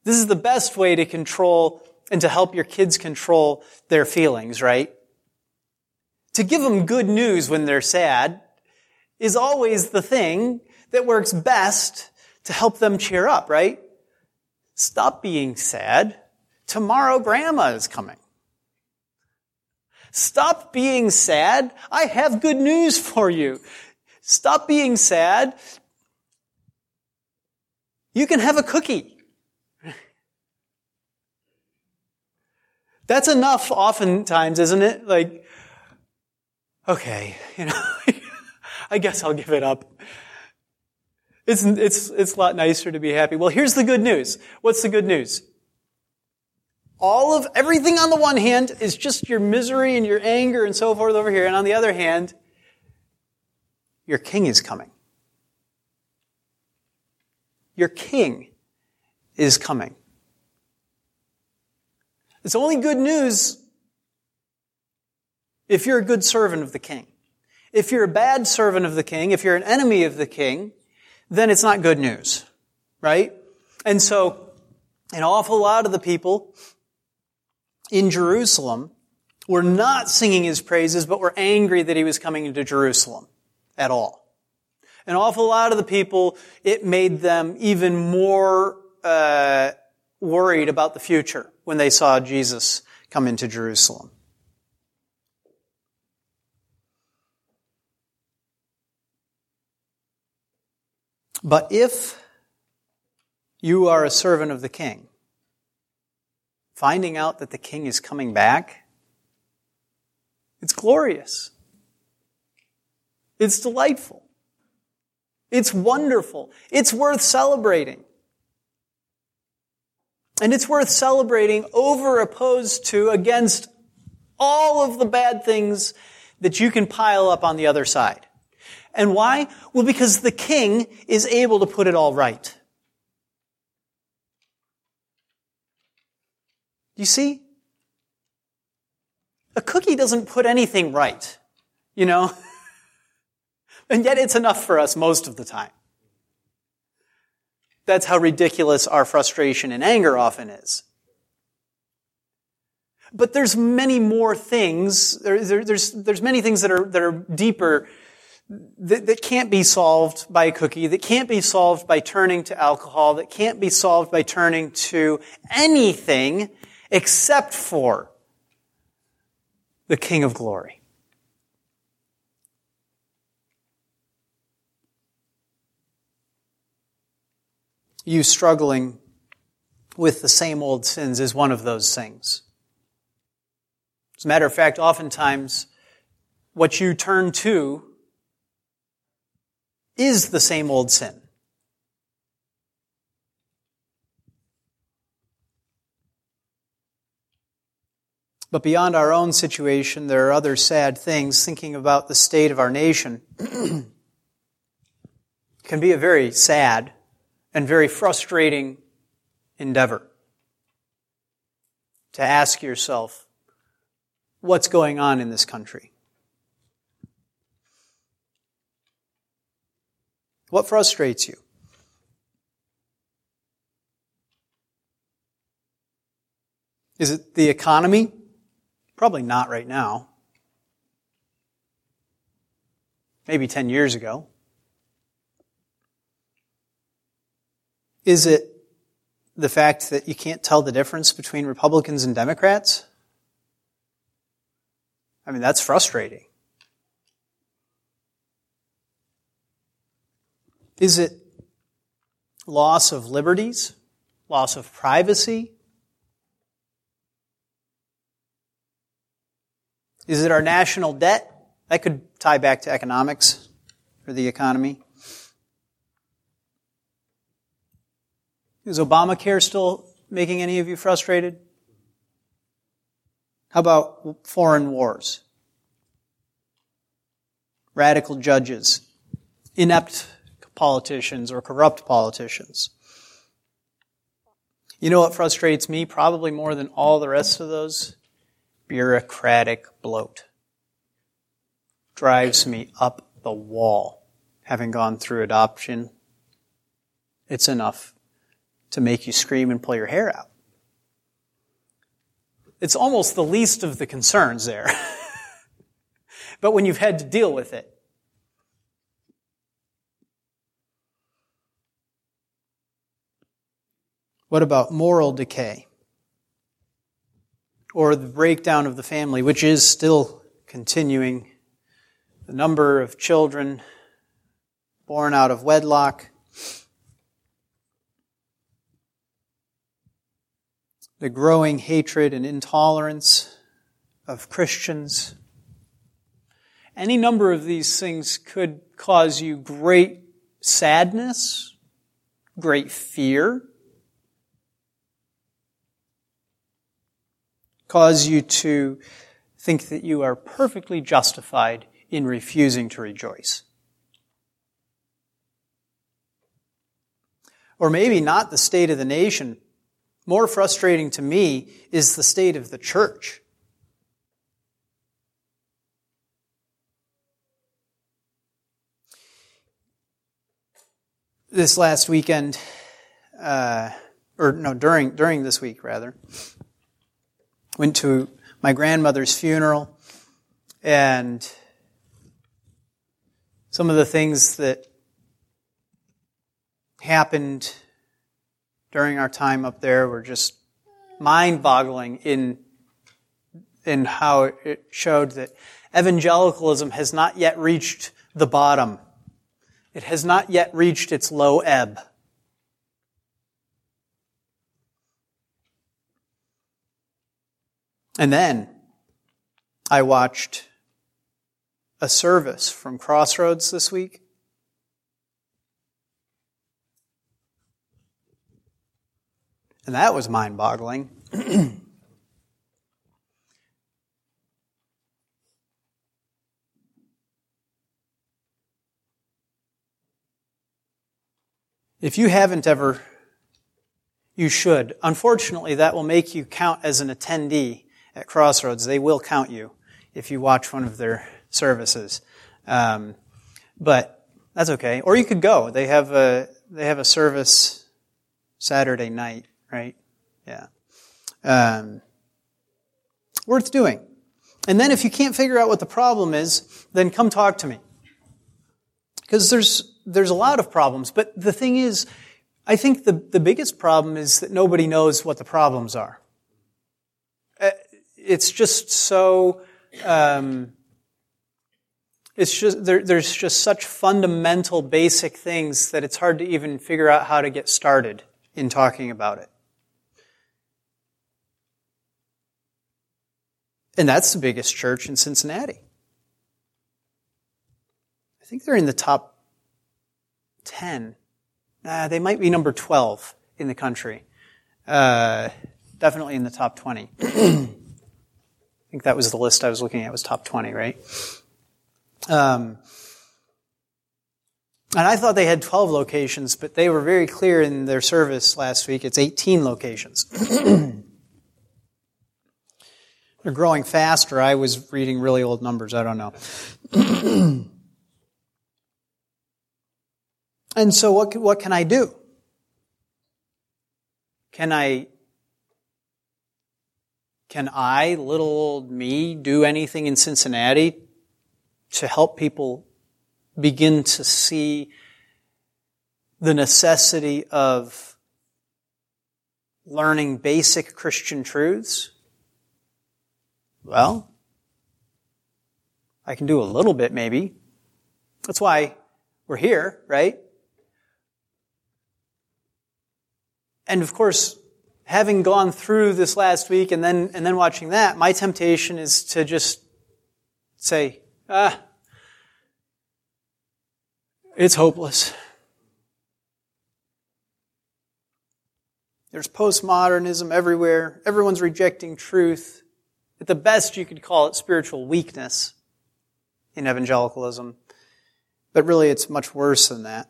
This 0.03 0.15
is 0.15 0.27
the 0.27 0.35
best 0.35 0.77
way 0.77 0.95
to 0.95 1.05
control 1.05 1.81
and 2.11 2.21
to 2.21 2.29
help 2.29 2.53
your 2.53 2.63
kids 2.63 2.97
control 2.97 3.63
their 3.89 4.05
feelings, 4.05 4.61
right? 4.61 4.93
To 6.33 6.43
give 6.43 6.61
them 6.61 6.85
good 6.85 7.07
news 7.07 7.49
when 7.49 7.65
they're 7.65 7.81
sad 7.81 8.41
is 9.19 9.35
always 9.35 9.89
the 9.89 10.01
thing 10.01 10.61
that 10.91 11.05
works 11.05 11.33
best 11.33 12.11
to 12.43 12.53
help 12.53 12.79
them 12.79 12.97
cheer 12.97 13.27
up, 13.27 13.49
right? 13.49 13.79
Stop 14.75 15.23
being 15.23 15.55
sad. 15.55 16.15
Tomorrow 16.67 17.19
grandma 17.19 17.69
is 17.69 17.87
coming. 17.87 18.17
Stop 20.11 20.71
being 20.71 21.09
sad. 21.09 21.73
I 21.91 22.05
have 22.05 22.41
good 22.41 22.57
news 22.57 22.97
for 22.97 23.29
you. 23.29 23.59
Stop 24.27 24.67
being 24.67 24.95
sad. 24.95 25.53
You 28.15 28.25
can 28.25 28.39
have 28.39 28.57
a 28.57 28.63
cookie. 28.63 29.17
That's 33.05 33.27
enough 33.27 33.69
oftentimes, 33.69 34.57
isn't 34.57 34.81
it? 34.81 35.05
Like, 35.05 35.45
okay, 36.87 37.35
you 37.57 37.65
know, 37.65 37.83
I 38.89 38.97
guess 38.97 39.23
I'll 39.23 39.35
give 39.35 39.49
it 39.49 39.61
up. 39.61 39.85
It's, 41.45 41.63
it's, 41.63 42.09
it's 42.09 42.33
a 42.33 42.39
lot 42.39 42.55
nicer 42.55 42.91
to 42.91 42.99
be 42.99 43.11
happy. 43.11 43.35
Well, 43.35 43.49
here's 43.49 43.75
the 43.75 43.83
good 43.83 44.01
news. 44.01 44.39
What's 44.61 44.81
the 44.81 44.89
good 44.89 45.05
news? 45.05 45.43
All 46.97 47.37
of, 47.37 47.45
everything 47.53 47.99
on 47.99 48.09
the 48.09 48.15
one 48.15 48.37
hand 48.37 48.71
is 48.79 48.97
just 48.97 49.29
your 49.29 49.39
misery 49.39 49.95
and 49.95 50.03
your 50.03 50.19
anger 50.23 50.65
and 50.65 50.75
so 50.75 50.95
forth 50.95 51.13
over 51.13 51.29
here. 51.29 51.45
And 51.45 51.55
on 51.55 51.63
the 51.63 51.73
other 51.73 51.93
hand, 51.93 52.33
your 54.05 54.17
king 54.17 54.45
is 54.45 54.61
coming. 54.61 54.91
Your 57.75 57.89
king 57.89 58.47
is 59.35 59.57
coming. 59.57 59.95
It's 62.43 62.55
only 62.55 62.77
good 62.77 62.97
news 62.97 63.61
if 65.67 65.85
you're 65.85 65.97
a 65.97 66.05
good 66.05 66.23
servant 66.23 66.61
of 66.61 66.71
the 66.71 66.79
king. 66.79 67.07
If 67.73 67.91
you're 67.91 68.03
a 68.03 68.07
bad 68.07 68.47
servant 68.47 68.85
of 68.85 68.95
the 68.95 69.03
king, 69.03 69.31
if 69.31 69.43
you're 69.43 69.55
an 69.55 69.63
enemy 69.63 70.03
of 70.03 70.15
the 70.15 70.27
king, 70.27 70.71
then 71.29 71.49
it's 71.49 71.63
not 71.63 71.81
good 71.81 71.99
news. 71.99 72.45
Right? 73.01 73.33
And 73.85 74.01
so, 74.01 74.51
an 75.13 75.23
awful 75.23 75.59
lot 75.59 75.85
of 75.85 75.91
the 75.91 75.99
people 75.99 76.53
in 77.91 78.09
Jerusalem 78.09 78.91
were 79.47 79.63
not 79.63 80.09
singing 80.09 80.43
his 80.43 80.61
praises, 80.61 81.05
but 81.05 81.19
were 81.19 81.33
angry 81.35 81.83
that 81.83 81.97
he 81.97 82.03
was 82.03 82.17
coming 82.17 82.45
into 82.45 82.63
Jerusalem 82.63 83.27
at 83.77 83.91
all. 83.91 84.25
An 85.07 85.15
awful 85.15 85.47
lot 85.47 85.71
of 85.71 85.77
the 85.77 85.83
people, 85.83 86.37
it 86.63 86.83
made 86.83 87.21
them 87.21 87.55
even 87.59 87.95
more 87.95 88.77
uh, 89.03 89.71
worried 90.19 90.69
about 90.69 90.93
the 90.93 90.99
future 90.99 91.51
when 91.63 91.77
they 91.77 91.89
saw 91.89 92.19
Jesus 92.19 92.81
come 93.09 93.27
into 93.27 93.47
Jerusalem. 93.47 94.11
But 101.43 101.67
if 101.71 102.19
you 103.61 103.87
are 103.87 104.03
a 104.03 104.09
servant 104.09 104.51
of 104.51 104.61
the 104.61 104.69
king, 104.69 105.07
finding 106.75 107.17
out 107.17 107.37
that 107.37 107.51
the 107.51 107.59
king 107.59 107.85
is 107.85 107.99
coming 107.99 108.33
back, 108.33 108.87
it's 110.61 110.73
glorious. 110.73 111.51
It's 113.39 113.59
delightful. 113.59 114.23
It's 115.51 115.73
wonderful. 115.73 116.51
It's 116.71 116.93
worth 116.93 117.21
celebrating. 117.21 118.03
And 120.41 120.53
it's 120.53 120.67
worth 120.67 120.89
celebrating 120.89 121.65
over 121.73 122.19
opposed 122.19 122.85
to 122.87 123.09
against 123.09 123.67
all 124.37 124.83
of 124.83 124.99
the 124.99 125.05
bad 125.05 125.45
things 125.45 125.93
that 126.41 126.59
you 126.59 126.71
can 126.71 126.87
pile 126.87 127.29
up 127.29 127.43
on 127.43 127.55
the 127.55 127.67
other 127.67 127.85
side. 127.85 128.25
And 128.93 129.13
why? 129.13 129.47
Well, 129.73 129.85
because 129.85 130.21
the 130.21 130.31
king 130.31 130.87
is 131.07 131.25
able 131.25 131.59
to 131.59 131.65
put 131.65 131.87
it 131.87 131.95
all 131.95 132.13
right. 132.13 132.53
You 136.95 137.05
see? 137.05 137.41
A 139.55 139.61
cookie 139.61 139.95
doesn't 139.95 140.27
put 140.27 140.45
anything 140.45 140.91
right, 140.91 141.37
you 141.95 142.05
know? 142.05 142.31
And 143.89 144.03
yet 144.03 144.17
it's 144.17 144.35
enough 144.35 144.63
for 144.65 144.79
us 144.79 144.95
most 144.95 145.27
of 145.27 145.35
the 145.35 145.45
time. 145.45 145.71
That's 147.85 148.05
how 148.05 148.17
ridiculous 148.17 148.87
our 148.87 149.05
frustration 149.05 149.71
and 149.71 149.83
anger 149.83 150.17
often 150.17 150.49
is. 150.49 150.83
But 153.13 153.33
there's 153.33 153.55
many 153.55 153.99
more 153.99 154.35
things, 154.35 155.19
there, 155.19 155.43
there, 155.43 155.63
there's, 155.63 155.91
there's 155.91 156.21
many 156.21 156.41
things 156.41 156.61
that 156.61 156.71
are, 156.71 156.85
that 156.85 157.01
are 157.01 157.11
deeper 157.11 157.87
that, 158.77 159.05
that 159.07 159.21
can't 159.21 159.49
be 159.49 159.63
solved 159.63 160.31
by 160.31 160.45
a 160.45 160.51
cookie, 160.51 160.87
that 160.87 161.01
can't 161.01 161.29
be 161.29 161.41
solved 161.41 161.87
by 161.87 161.99
turning 161.99 162.43
to 162.45 162.61
alcohol, 162.61 163.15
that 163.15 163.29
can't 163.29 163.59
be 163.59 163.69
solved 163.69 164.11
by 164.11 164.21
turning 164.21 164.71
to 164.71 165.19
anything 165.51 166.49
except 166.91 167.53
for 167.53 168.11
the 169.87 169.97
King 169.97 170.23
of 170.23 170.33
Glory. 170.33 170.81
You 178.05 178.21
struggling 178.21 178.99
with 179.97 180.21
the 180.21 180.29
same 180.29 180.61
old 180.61 180.85
sins 180.85 181.19
is 181.19 181.33
one 181.33 181.51
of 181.51 181.63
those 181.63 181.93
things. 181.93 182.43
As 184.15 184.25
a 184.25 184.27
matter 184.27 184.45
of 184.45 184.53
fact, 184.53 184.77
oftentimes, 184.77 185.65
what 186.53 186.79
you 186.79 186.93
turn 186.93 187.31
to 187.31 187.83
is 189.97 190.29
the 190.29 190.39
same 190.39 190.69
old 190.69 190.91
sin. 190.91 191.21
But 198.51 198.61
beyond 198.61 198.95
our 198.95 199.11
own 199.11 199.33
situation, 199.33 200.07
there 200.07 200.27
are 200.27 200.31
other 200.31 200.55
sad 200.55 200.97
things. 200.97 201.43
Thinking 201.43 201.75
about 201.75 202.07
the 202.07 202.15
state 202.15 202.51
of 202.51 202.59
our 202.59 202.69
nation 202.69 203.21
can 205.63 205.79
be 205.79 205.91
a 205.91 205.97
very 205.97 206.31
sad 206.31 206.93
and 207.55 207.65
very 207.65 207.87
frustrating 207.87 208.77
endeavor. 209.57 210.03
to 212.11 212.21
ask 212.21 212.63
yourself 212.63 213.25
what's 214.39 214.69
going 214.69 214.99
on 214.99 215.19
in 215.19 215.29
this 215.29 215.43
country. 215.43 215.91
What 220.49 220.65
frustrates 220.65 221.27
you? 221.27 221.35
Is 226.99 227.11
it 227.11 227.35
the 227.35 227.49
economy? 227.49 228.13
Probably 228.95 229.23
not 229.23 229.49
right 229.49 229.67
now. 229.67 230.07
Maybe 233.27 233.45
10 233.45 233.67
years 233.67 233.93
ago. 233.93 234.27
Is 238.05 238.27
it 238.27 238.55
the 239.35 239.49
fact 239.49 239.89
that 239.89 240.07
you 240.07 240.15
can't 240.15 240.41
tell 240.41 240.61
the 240.61 240.71
difference 240.71 241.11
between 241.11 241.45
Republicans 241.45 242.03
and 242.03 242.13
Democrats? 242.13 242.85
I 245.27 245.31
mean, 245.31 245.41
that's 245.41 245.59
frustrating. 245.59 246.23
Is 250.77 250.99
it 250.99 251.13
loss 252.45 252.91
of 252.91 253.07
liberties? 253.07 253.73
Loss 254.29 254.55
of 254.55 254.71
privacy? 254.71 255.51
Is 260.07 260.23
it 260.23 260.31
our 260.31 260.41
national 260.41 260.93
debt? 260.93 261.31
That 261.69 261.81
could 261.81 262.01
tie 262.19 262.37
back 262.37 262.61
to 262.63 262.71
economics 262.71 263.47
or 264.07 264.13
the 264.13 264.27
economy. 264.27 264.84
Is 268.65 268.79
Obamacare 268.79 269.41
still 269.41 269.85
making 270.09 270.41
any 270.41 270.57
of 270.59 270.67
you 270.67 270.75
frustrated? 270.75 271.39
How 273.49 273.59
about 273.59 274.27
foreign 274.27 274.71
wars? 274.71 275.21
Radical 277.75 278.15
judges, 278.15 278.81
inept 279.55 280.07
politicians 280.55 281.31
or 281.31 281.41
corrupt 281.41 281.85
politicians. 281.85 282.71
You 284.79 284.89
know 284.89 285.01
what 285.01 285.13
frustrates 285.13 285.69
me 285.69 285.85
probably 285.85 286.31
more 286.31 286.55
than 286.55 286.67
all 286.69 286.99
the 286.99 287.09
rest 287.09 287.39
of 287.39 287.49
those? 287.49 287.95
Bureaucratic 288.67 289.65
bloat. 289.81 290.25
Drives 291.93 292.47
me 292.47 292.71
up 292.79 293.07
the 293.23 293.31
wall. 293.31 294.07
Having 294.43 294.71
gone 294.71 294.97
through 294.97 295.23
adoption, 295.23 295.89
it's 297.27 297.47
enough 297.47 297.94
to 298.75 298.81
make 298.81 299.07
you 299.07 299.13
scream 299.13 299.51
and 299.51 299.63
pull 299.63 299.75
your 299.75 299.85
hair 299.85 300.15
out. 300.15 300.29
It's 302.61 302.75
almost 302.75 303.15
the 303.15 303.23
least 303.23 303.63
of 303.63 303.77
the 303.77 303.85
concerns 303.85 304.45
there. 304.45 304.67
but 306.41 306.51
when 306.51 306.65
you've 306.65 306.77
had 306.77 306.99
to 306.99 307.05
deal 307.05 307.33
with 307.33 307.53
it, 307.53 307.71
What 314.27 314.43
about 314.43 314.71
moral 314.71 315.13
decay? 315.13 315.67
Or 317.73 317.95
the 317.95 318.07
breakdown 318.07 318.65
of 318.65 318.75
the 318.75 318.83
family, 318.83 319.21
which 319.21 319.45
is 319.45 319.65
still 319.65 320.23
continuing. 320.45 321.29
The 322.25 322.33
number 322.33 322.81
of 322.81 322.97
children 322.97 323.61
born 324.87 325.13
out 325.13 325.31
of 325.31 325.43
wedlock. 325.43 326.09
The 330.99 331.09
growing 331.09 331.59
hatred 331.59 332.13
and 332.13 332.25
intolerance 332.25 333.37
of 334.07 334.29
Christians. 334.29 335.15
Any 336.75 336.97
number 336.97 337.31
of 337.31 337.45
these 337.45 337.79
things 337.79 338.17
could 338.17 338.61
cause 338.77 339.21
you 339.21 339.37
great 339.37 340.01
sadness, 340.41 341.55
great 342.39 342.71
fear, 342.71 343.43
cause 347.67 348.07
you 348.07 348.21
to 348.21 348.79
think 349.37 349.67
that 349.69 349.83
you 349.83 350.01
are 350.01 350.15
perfectly 350.15 350.81
justified 350.81 351.65
in 351.89 352.05
refusing 352.05 352.69
to 352.69 352.81
rejoice. 352.81 353.43
Or 357.57 357.69
maybe 357.69 358.01
not 358.01 358.31
the 358.31 358.37
state 358.37 358.69
of 358.69 358.77
the 358.77 358.85
nation. 358.85 359.37
More 360.05 360.27
frustrating 360.27 360.91
to 360.91 361.01
me 361.01 361.49
is 361.71 361.95
the 361.95 362.03
state 362.03 362.35
of 362.35 362.51
the 362.51 362.59
church. 362.59 363.21
This 371.31 371.57
last 371.57 371.89
weekend, 371.89 372.39
uh, 373.19 373.71
or 374.17 374.31
no, 374.31 374.53
during 374.53 374.91
during 374.91 375.23
this 375.23 375.41
week 375.41 375.63
rather, 375.63 375.95
went 377.57 377.75
to 377.77 378.07
my 378.41 378.53
grandmother's 378.53 379.17
funeral 379.17 379.75
and 380.61 381.29
some 383.49 383.69
of 383.69 383.75
the 383.75 383.85
things 383.85 384.37
that 384.37 384.67
happened 386.81 387.55
during 388.75 388.99
our 388.99 389.07
time 389.07 389.45
up 389.45 389.61
there 389.61 389.87
were 389.87 390.01
just 390.01 390.35
mind-boggling 390.99 391.95
in 392.03 392.37
in 393.63 393.85
how 393.85 394.23
it 394.43 394.65
showed 394.69 395.11
that 395.11 395.29
evangelicalism 395.73 396.71
has 396.71 396.93
not 396.93 397.17
yet 397.17 397.39
reached 397.39 397.91
the 398.13 398.27
bottom. 398.27 398.77
It 399.73 399.83
has 399.83 400.03
not 400.03 400.29
yet 400.29 400.53
reached 400.53 400.91
its 400.91 401.09
low 401.09 401.39
ebb. 401.39 401.79
And 407.97 408.11
then 408.11 408.49
I 409.71 409.83
watched 409.83 410.49
a 411.79 411.87
service 411.87 412.49
from 412.49 412.77
Crossroads 412.77 413.51
this 413.51 413.71
week. 413.71 414.04
And 419.65 419.75
that 419.75 419.93
was 419.93 420.07
mind 420.09 420.37
boggling. 420.37 420.89
if 431.81 431.97
you 431.97 432.09
haven't 432.09 432.45
ever, 432.45 432.81
you 434.15 434.29
should. 434.29 434.75
Unfortunately, 434.83 435.55
that 435.55 435.73
will 435.73 435.83
make 435.83 436.13
you 436.13 436.25
count 436.25 436.59
as 436.63 436.79
an 436.81 436.89
attendee 436.89 437.65
at 437.95 438.07
Crossroads, 438.07 438.65
they 438.65 438.79
will 438.79 438.99
count 438.99 439.31
you 439.31 439.51
if 439.93 440.11
you 440.11 440.19
watch 440.19 440.51
one 440.51 440.65
of 440.65 440.77
their 440.77 441.07
services. 441.29 442.01
Um, 442.45 442.95
but 443.59 444.05
that's 444.33 444.49
okay. 444.51 444.81
Or 444.81 444.95
you 444.95 445.05
could 445.05 445.21
go. 445.21 445.49
They 445.49 445.67
have 445.67 445.91
a 445.91 446.27
they 446.51 446.65
have 446.65 446.77
a 446.77 446.85
service 446.85 447.65
Saturday 448.37 448.89
night, 448.89 449.25
right? 449.51 449.75
Yeah. 450.27 450.47
Um, 451.23 451.81
worth 453.27 453.51
doing. 453.51 453.79
And 454.47 454.59
then 454.59 454.71
if 454.71 454.83
you 454.83 454.89
can't 454.89 455.15
figure 455.15 455.39
out 455.39 455.47
what 455.47 455.59
the 455.59 455.65
problem 455.65 456.13
is, 456.13 456.67
then 456.73 456.89
come 456.89 457.09
talk 457.09 457.39
to 457.39 457.47
me. 457.47 457.59
Because 459.01 459.29
there's 459.29 459.71
there's 459.85 460.09
a 460.09 460.15
lot 460.15 460.39
of 460.39 460.51
problems. 460.51 460.91
But 460.91 461.13
the 461.19 461.33
thing 461.33 461.57
is, 461.57 461.85
I 462.47 462.55
think 462.55 462.83
the, 462.83 462.93
the 462.93 463.19
biggest 463.19 463.59
problem 463.59 463.97
is 463.97 464.19
that 464.19 464.31
nobody 464.31 464.67
knows 464.67 465.05
what 465.05 465.17
the 465.17 465.23
problems 465.23 465.75
are. 465.75 466.01
Uh, 467.39 467.51
it's 467.97 468.31
just 468.31 468.71
so, 468.71 469.41
um, 469.83 470.53
it's 472.15 472.37
just, 472.37 472.65
there, 472.65 472.83
there's 472.83 473.13
just 473.13 473.41
such 473.41 473.65
fundamental 473.65 474.61
basic 474.61 475.17
things 475.17 475.71
that 475.71 475.83
it's 475.83 475.97
hard 475.97 476.19
to 476.19 476.27
even 476.27 476.59
figure 476.59 476.89
out 476.89 477.07
how 477.07 477.21
to 477.21 477.29
get 477.29 477.49
started 477.49 478.03
in 478.35 478.49
talking 478.49 478.91
about 478.91 479.17
it. 479.17 479.29
And 483.77 483.89
that's 483.89 484.13
the 484.13 484.19
biggest 484.19 484.55
church 484.55 484.87
in 484.87 484.95
Cincinnati. 484.95 485.59
I 488.21 488.25
think 488.25 488.43
they're 488.43 488.55
in 488.55 488.65
the 488.65 488.73
top 488.73 489.17
10. 490.45 490.95
Uh, 491.63 491.87
they 491.87 491.99
might 491.99 492.19
be 492.19 492.29
number 492.29 492.53
12 492.53 493.15
in 493.37 493.47
the 493.47 493.55
country. 493.55 494.03
Uh, 494.67 495.29
definitely 495.77 496.15
in 496.15 496.23
the 496.23 496.31
top 496.31 496.55
20. 496.55 496.89
I 497.01 497.47
think 498.71 498.83
that 498.83 498.95
was 498.95 499.11
the 499.11 499.17
list 499.17 499.43
I 499.43 499.49
was 499.49 499.61
looking 499.61 499.83
at 499.83 499.91
was 499.91 500.03
top 500.03 500.25
20, 500.25 500.53
right? 500.53 500.77
Um, 502.09 502.57
and 504.75 504.87
I 504.87 504.95
thought 504.95 505.15
they 505.15 505.25
had 505.25 505.41
12 505.41 505.69
locations, 505.69 506.35
but 506.35 506.55
they 506.55 506.69
were 506.69 506.81
very 506.81 507.07
clear 507.07 507.41
in 507.41 507.65
their 507.65 507.81
service 507.81 508.37
last 508.37 508.67
week. 508.67 508.83
It's 508.83 508.97
18 508.97 509.45
locations. 509.45 510.05
They're 513.25 513.33
growing 513.33 513.63
faster. 513.63 514.21
I 514.21 514.35
was 514.35 514.71
reading 514.71 514.99
really 514.99 515.23
old 515.23 515.41
numbers. 515.41 515.73
I 515.73 515.81
don't 515.81 515.97
know. 515.97 516.13
and 520.55 520.71
so 520.71 520.91
what, 520.91 521.15
what 521.15 521.39
can 521.39 521.51
I 521.51 521.63
do? 521.63 521.95
Can 524.31 524.53
I, 524.53 524.89
can 527.27 527.49
I, 527.51 527.95
little 527.95 528.27
old 528.27 528.69
me, 528.69 529.15
do 529.15 529.43
anything 529.43 529.87
in 529.87 529.95
Cincinnati 529.95 530.75
to 531.71 531.87
help 531.87 532.17
people 532.17 532.67
begin 533.39 533.83
to 533.85 534.03
see 534.03 534.69
the 536.21 536.35
necessity 536.35 537.25
of 537.31 537.97
learning 539.65 540.17
basic 540.17 540.75
Christian 540.75 541.23
truths? 541.23 541.89
Well, 543.65 544.11
I 546.05 546.13
can 546.13 546.27
do 546.27 546.39
a 546.39 546.45
little 546.45 546.75
bit 546.75 546.93
maybe. 546.93 547.33
That's 548.21 548.39
why 548.39 548.75
we're 549.27 549.37
here, 549.37 549.81
right? 549.87 550.19
And 553.65 553.81
of 553.81 553.91
course, 553.93 554.37
having 554.83 555.23
gone 555.23 555.51
through 555.51 555.93
this 555.93 556.15
last 556.15 556.47
week 556.51 556.71
and 556.71 556.83
then, 556.83 557.09
and 557.15 557.25
then 557.25 557.35
watching 557.35 557.69
that, 557.69 557.97
my 557.97 558.11
temptation 558.11 558.77
is 558.77 559.03
to 559.05 559.25
just 559.25 559.63
say, 560.57 561.01
ah, 561.27 561.59
it's 564.37 564.53
hopeless. 564.53 565.11
There's 569.11 569.27
postmodernism 569.27 570.31
everywhere. 570.31 571.01
Everyone's 571.03 571.41
rejecting 571.41 571.95
truth. 571.95 572.61
At 573.19 573.27
the 573.27 573.35
best, 573.35 573.77
you 573.77 573.85
could 573.85 574.01
call 574.01 574.27
it 574.27 574.35
spiritual 574.35 574.87
weakness 574.87 575.53
in 576.55 576.67
evangelicalism. 576.67 577.55
But 578.53 578.65
really, 578.65 578.89
it's 578.89 579.09
much 579.09 579.33
worse 579.35 579.67
than 579.67 579.83
that. 579.83 580.09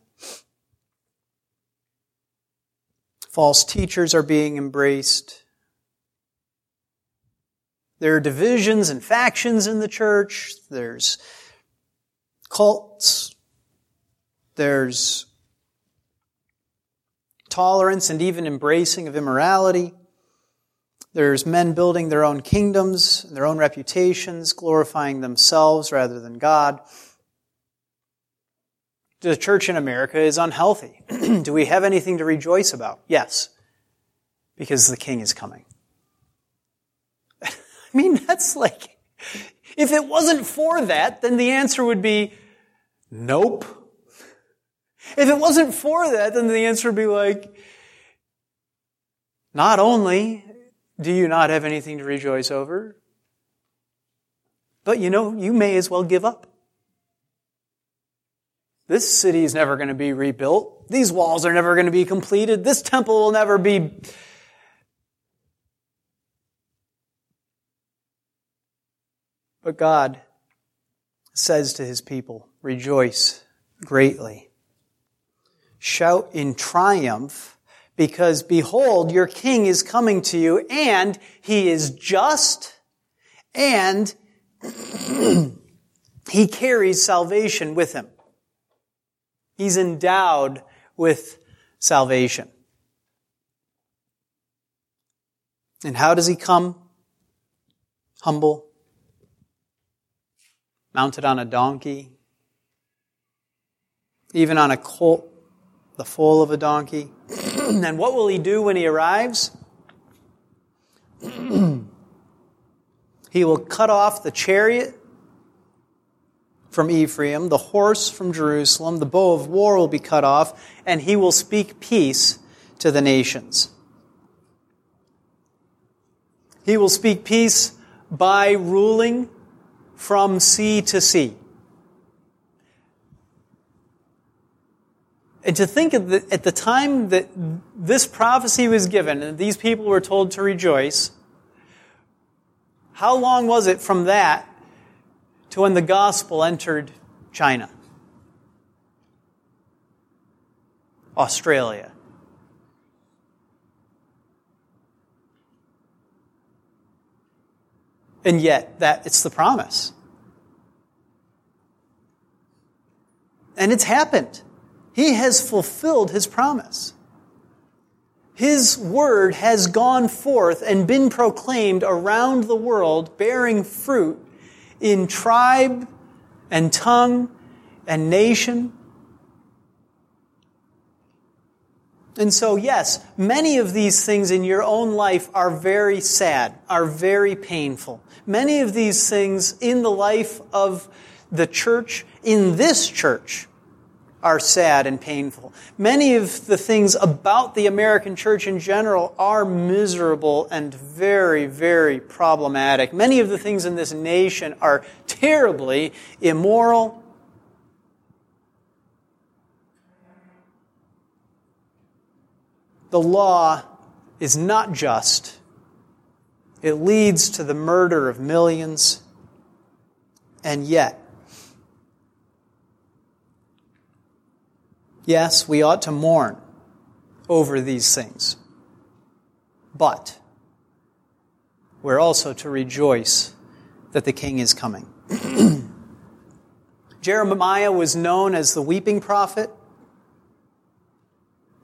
False 3.29 3.65
teachers 3.65 4.13
are 4.13 4.23
being 4.23 4.57
embraced. 4.57 5.43
There 7.99 8.15
are 8.15 8.19
divisions 8.19 8.89
and 8.89 9.03
factions 9.03 9.67
in 9.67 9.79
the 9.79 9.87
church. 9.87 10.53
There's 10.69 11.17
cults. 12.49 13.35
There's 14.55 15.25
tolerance 17.49 18.09
and 18.09 18.21
even 18.21 18.47
embracing 18.47 19.07
of 19.07 19.15
immorality. 19.15 19.93
There's 21.15 21.45
men 21.45 21.71
building 21.71 22.09
their 22.09 22.25
own 22.25 22.41
kingdoms, 22.41 23.23
their 23.23 23.45
own 23.45 23.57
reputations, 23.57 24.51
glorifying 24.51 25.21
themselves 25.21 25.93
rather 25.93 26.19
than 26.19 26.39
God. 26.39 26.81
The 29.21 29.37
church 29.37 29.69
in 29.69 29.77
America 29.77 30.19
is 30.19 30.37
unhealthy. 30.37 31.03
Do 31.41 31.53
we 31.53 31.67
have 31.67 31.85
anything 31.85 32.17
to 32.17 32.25
rejoice 32.25 32.73
about? 32.73 32.99
Yes, 33.07 33.47
because 34.57 34.89
the 34.89 34.97
king 34.97 35.21
is 35.21 35.31
coming. 35.31 35.63
I 37.41 37.49
mean, 37.93 38.15
that's 38.15 38.57
like, 38.57 38.97
if 39.77 39.93
it 39.93 40.05
wasn't 40.05 40.45
for 40.45 40.85
that, 40.85 41.21
then 41.21 41.37
the 41.37 41.51
answer 41.51 41.85
would 41.85 42.01
be 42.01 42.33
nope. 43.09 43.63
If 45.15 45.29
it 45.29 45.37
wasn't 45.37 45.73
for 45.73 46.11
that, 46.11 46.33
then 46.33 46.49
the 46.49 46.65
answer 46.65 46.89
would 46.89 46.97
be 46.97 47.07
like, 47.07 47.57
not 49.53 49.79
only 49.79 50.43
do 50.99 51.11
you 51.11 51.27
not 51.27 51.49
have 51.49 51.65
anything 51.65 51.97
to 51.97 52.03
rejoice 52.03 52.51
over, 52.51 52.95
but 54.83 54.99
you 54.99 55.09
know, 55.09 55.35
you 55.35 55.53
may 55.53 55.75
as 55.75 55.89
well 55.89 56.03
give 56.03 56.23
up. 56.23 56.47
This 58.87 59.11
city 59.11 59.43
is 59.43 59.55
never 59.55 59.77
going 59.77 59.87
to 59.87 59.95
be 59.95 60.13
rebuilt. 60.13 60.87
These 60.89 61.11
walls 61.11 61.45
are 61.45 61.53
never 61.53 61.73
going 61.73 61.87
to 61.87 61.91
be 61.91 62.05
completed. 62.05 62.63
This 62.63 62.81
temple 62.81 63.15
will 63.15 63.31
never 63.31 63.57
be 63.57 63.91
But 69.65 69.77
God 69.77 70.21
says 71.33 71.73
to 71.73 71.85
his 71.85 71.99
people, 71.99 72.47
rejoice 72.61 73.43
greatly. 73.83 74.51
Shout 75.79 76.29
in 76.33 76.53
triumph 76.53 77.54
because 77.95 78.43
behold, 78.43 79.11
your 79.11 79.27
king 79.27 79.65
is 79.65 79.83
coming 79.83 80.21
to 80.23 80.37
you 80.37 80.65
and 80.69 81.17
he 81.41 81.69
is 81.69 81.91
just 81.91 82.79
and 83.53 84.13
he 86.29 86.47
carries 86.47 87.03
salvation 87.03 87.75
with 87.75 87.93
him. 87.93 88.07
He's 89.57 89.77
endowed 89.77 90.61
with 90.97 91.39
salvation. 91.79 92.49
And 95.83 95.95
how 95.95 96.13
does 96.13 96.27
he 96.27 96.35
come? 96.35 96.75
Humble, 98.21 98.65
mounted 100.93 101.25
on 101.25 101.37
a 101.37 101.45
donkey, 101.45 102.09
even 104.33 104.57
on 104.57 104.71
a 104.71 104.77
colt, 104.77 105.29
the 105.97 106.05
foal 106.05 106.41
of 106.41 106.51
a 106.51 106.57
donkey. 106.57 107.09
and 107.29 107.97
what 107.97 108.13
will 108.13 108.27
he 108.27 108.37
do 108.37 108.61
when 108.61 108.75
he 108.75 108.85
arrives? 108.85 109.51
he 111.21 111.83
will 113.43 113.57
cut 113.57 113.89
off 113.89 114.23
the 114.23 114.31
chariot 114.31 114.93
from 116.69 116.91
Ephraim, 116.91 117.47
the 117.47 117.57
horse 117.57 118.09
from 118.09 118.33
Jerusalem, 118.33 118.97
the 118.97 119.05
bow 119.05 119.33
of 119.33 119.47
war 119.47 119.77
will 119.77 119.87
be 119.87 119.99
cut 119.99 120.25
off, 120.25 120.61
and 120.85 121.01
he 121.01 121.15
will 121.15 121.31
speak 121.31 121.79
peace 121.79 122.39
to 122.79 122.91
the 122.91 123.01
nations. 123.01 123.69
He 126.65 126.75
will 126.75 126.89
speak 126.89 127.23
peace 127.23 127.71
by 128.11 128.51
ruling 128.51 129.29
from 129.95 130.41
sea 130.41 130.81
to 130.81 130.99
sea. 130.99 131.37
And 135.45 135.55
to 135.57 135.67
think 135.67 135.91
the, 135.91 136.25
at 136.31 136.41
the 136.41 136.51
time 136.51 137.09
that 137.09 137.29
this 137.75 138.07
prophecy 138.07 138.67
was 138.67 138.87
given 138.87 139.21
and 139.21 139.37
these 139.37 139.55
people 139.55 139.85
were 139.85 140.01
told 140.01 140.31
to 140.31 140.41
rejoice, 140.41 141.11
how 142.93 143.15
long 143.15 143.45
was 143.45 143.67
it 143.67 143.79
from 143.79 144.05
that 144.05 144.49
to 145.51 145.61
when 145.61 145.75
the 145.75 145.83
gospel 145.83 146.43
entered 146.43 146.91
China? 147.31 147.69
Australia. 151.15 151.91
And 158.25 158.41
yet, 158.41 158.79
that 158.79 159.05
it's 159.05 159.21
the 159.21 159.29
promise. 159.29 159.93
And 163.55 163.71
it's 163.71 163.83
happened. 163.83 164.41
He 164.95 165.15
has 165.15 165.47
fulfilled 165.47 166.11
his 166.11 166.25
promise. 166.25 166.93
His 168.33 168.77
word 168.77 169.35
has 169.35 169.67
gone 169.67 170.07
forth 170.07 170.63
and 170.65 170.87
been 170.87 171.09
proclaimed 171.09 171.83
around 171.83 172.45
the 172.45 172.55
world, 172.55 173.17
bearing 173.17 173.65
fruit 173.65 174.17
in 174.79 175.07
tribe 175.07 175.85
and 176.49 176.71
tongue 176.71 177.29
and 177.85 178.09
nation. 178.09 178.71
And 182.17 182.33
so, 182.33 182.55
yes, 182.55 183.05
many 183.17 183.57
of 183.57 183.73
these 183.73 184.05
things 184.05 184.31
in 184.31 184.45
your 184.45 184.63
own 184.63 184.93
life 184.93 185.29
are 185.33 185.51
very 185.51 185.99
sad, 185.99 186.57
are 186.69 186.85
very 186.85 187.35
painful. 187.35 188.01
Many 188.25 188.61
of 188.61 188.73
these 188.73 189.09
things 189.09 189.57
in 189.59 189.83
the 189.83 189.91
life 189.91 190.39
of 190.53 190.87
the 191.29 191.47
church, 191.47 192.05
in 192.23 192.55
this 192.55 192.87
church, 192.87 193.49
are 194.25 194.39
sad 194.39 194.87
and 194.87 194.99
painful. 194.99 195.53
Many 195.77 196.15
of 196.15 196.47
the 196.47 196.57
things 196.57 196.95
about 196.95 197.53
the 197.53 197.67
American 197.67 198.15
church 198.15 198.47
in 198.47 198.57
general 198.57 199.13
are 199.19 199.45
miserable 199.45 200.47
and 200.49 200.73
very, 200.73 201.45
very 201.45 201.99
problematic. 201.99 202.91
Many 202.91 203.19
of 203.19 203.29
the 203.29 203.37
things 203.37 203.65
in 203.65 203.75
this 203.75 203.93
nation 203.93 204.55
are 204.61 204.83
terribly 205.05 205.93
immoral. 206.21 207.03
The 212.89 212.99
law 213.01 213.61
is 214.19 214.35
not 214.35 214.73
just. 214.73 215.37
It 216.63 216.73
leads 216.73 217.29
to 217.31 217.43
the 217.43 217.53
murder 217.53 218.09
of 218.09 218.19
millions. 218.19 219.03
And 220.43 220.65
yet, 220.65 220.99
Yes, 225.05 225.47
we 225.47 225.61
ought 225.61 225.83
to 225.83 225.91
mourn 225.91 226.37
over 227.29 227.61
these 227.61 227.93
things. 227.93 228.37
But 229.73 230.19
we're 231.81 231.99
also 231.99 232.33
to 232.33 232.49
rejoice 232.49 233.33
that 233.91 234.05
the 234.05 234.13
king 234.13 234.39
is 234.39 234.53
coming. 234.53 234.87
Jeremiah 237.01 237.71
was 237.71 237.95
known 237.95 238.33
as 238.33 238.53
the 238.53 238.61
weeping 238.61 238.99
prophet 238.99 239.51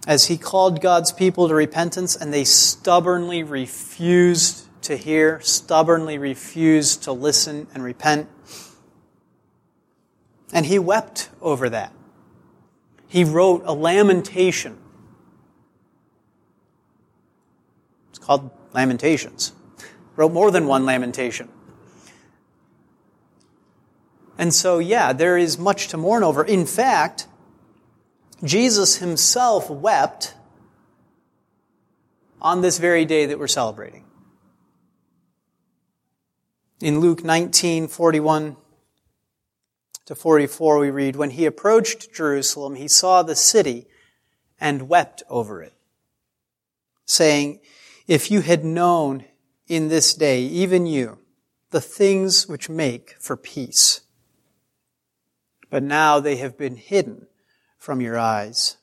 as 0.06 0.26
he 0.26 0.38
called 0.38 0.82
God's 0.82 1.12
people 1.12 1.48
to 1.48 1.56
repentance 1.56 2.16
and 2.16 2.34
they 2.34 2.44
stubbornly 2.44 3.44
refused 3.44 4.68
to 4.84 4.96
hear, 4.98 5.40
stubbornly 5.42 6.18
refused 6.18 7.04
to 7.04 7.12
listen 7.12 7.68
and 7.74 7.84
repent. 7.84 8.30
And 10.54 10.66
he 10.66 10.80
wept 10.80 11.30
over 11.42 11.70
that. 11.70 11.94
He 13.12 13.26
wrote 13.26 13.64
a 13.66 13.74
lamentation. 13.74 14.78
It's 18.12 18.20
called 18.20 18.50
Lamentations. 18.74 19.52
Wrote 20.16 20.32
more 20.32 20.50
than 20.50 20.66
one 20.66 20.86
lamentation. 20.86 21.50
And 24.38 24.54
so, 24.54 24.80
yeah, 24.80 25.12
there 25.12 25.38
is 25.38 25.58
much 25.58 25.90
to 25.90 25.98
mourn 25.98 26.24
over. 26.24 26.42
In 26.42 26.66
fact, 26.66 27.28
Jesus 28.46 29.00
himself 29.00 29.70
wept 29.70 30.34
on 32.42 32.62
this 32.62 32.78
very 32.78 33.04
day 33.04 33.26
that 33.26 33.38
we're 33.38 33.48
celebrating. 33.48 34.06
In 36.80 37.02
Luke 37.02 37.26
19, 37.26 37.90
41 37.90 38.56
to 40.12 40.16
44, 40.16 40.80
we 40.80 40.90
read, 40.90 41.16
When 41.16 41.30
he 41.30 41.46
approached 41.46 42.14
Jerusalem, 42.14 42.76
he 42.76 42.90
saw 42.90 43.24
the 43.24 43.34
city 43.34 43.88
and 44.60 44.90
wept 44.90 45.24
over 45.30 45.64
it, 45.64 45.72
saying, 47.06 47.62
If 48.08 48.30
you 48.30 48.42
had 48.42 48.66
known 48.66 49.24
in 49.68 49.88
this 49.88 50.14
day, 50.14 50.42
even 50.42 50.86
you, 50.86 51.20
the 51.70 51.80
things 51.80 52.46
which 52.46 52.68
make 52.68 53.16
for 53.22 53.38
peace. 53.38 54.02
But 55.70 55.82
now 55.82 56.20
they 56.20 56.36
have 56.36 56.58
been 56.58 56.76
hidden 56.76 57.28
from 57.78 58.02
your 58.02 58.20
eyes. 58.20 58.76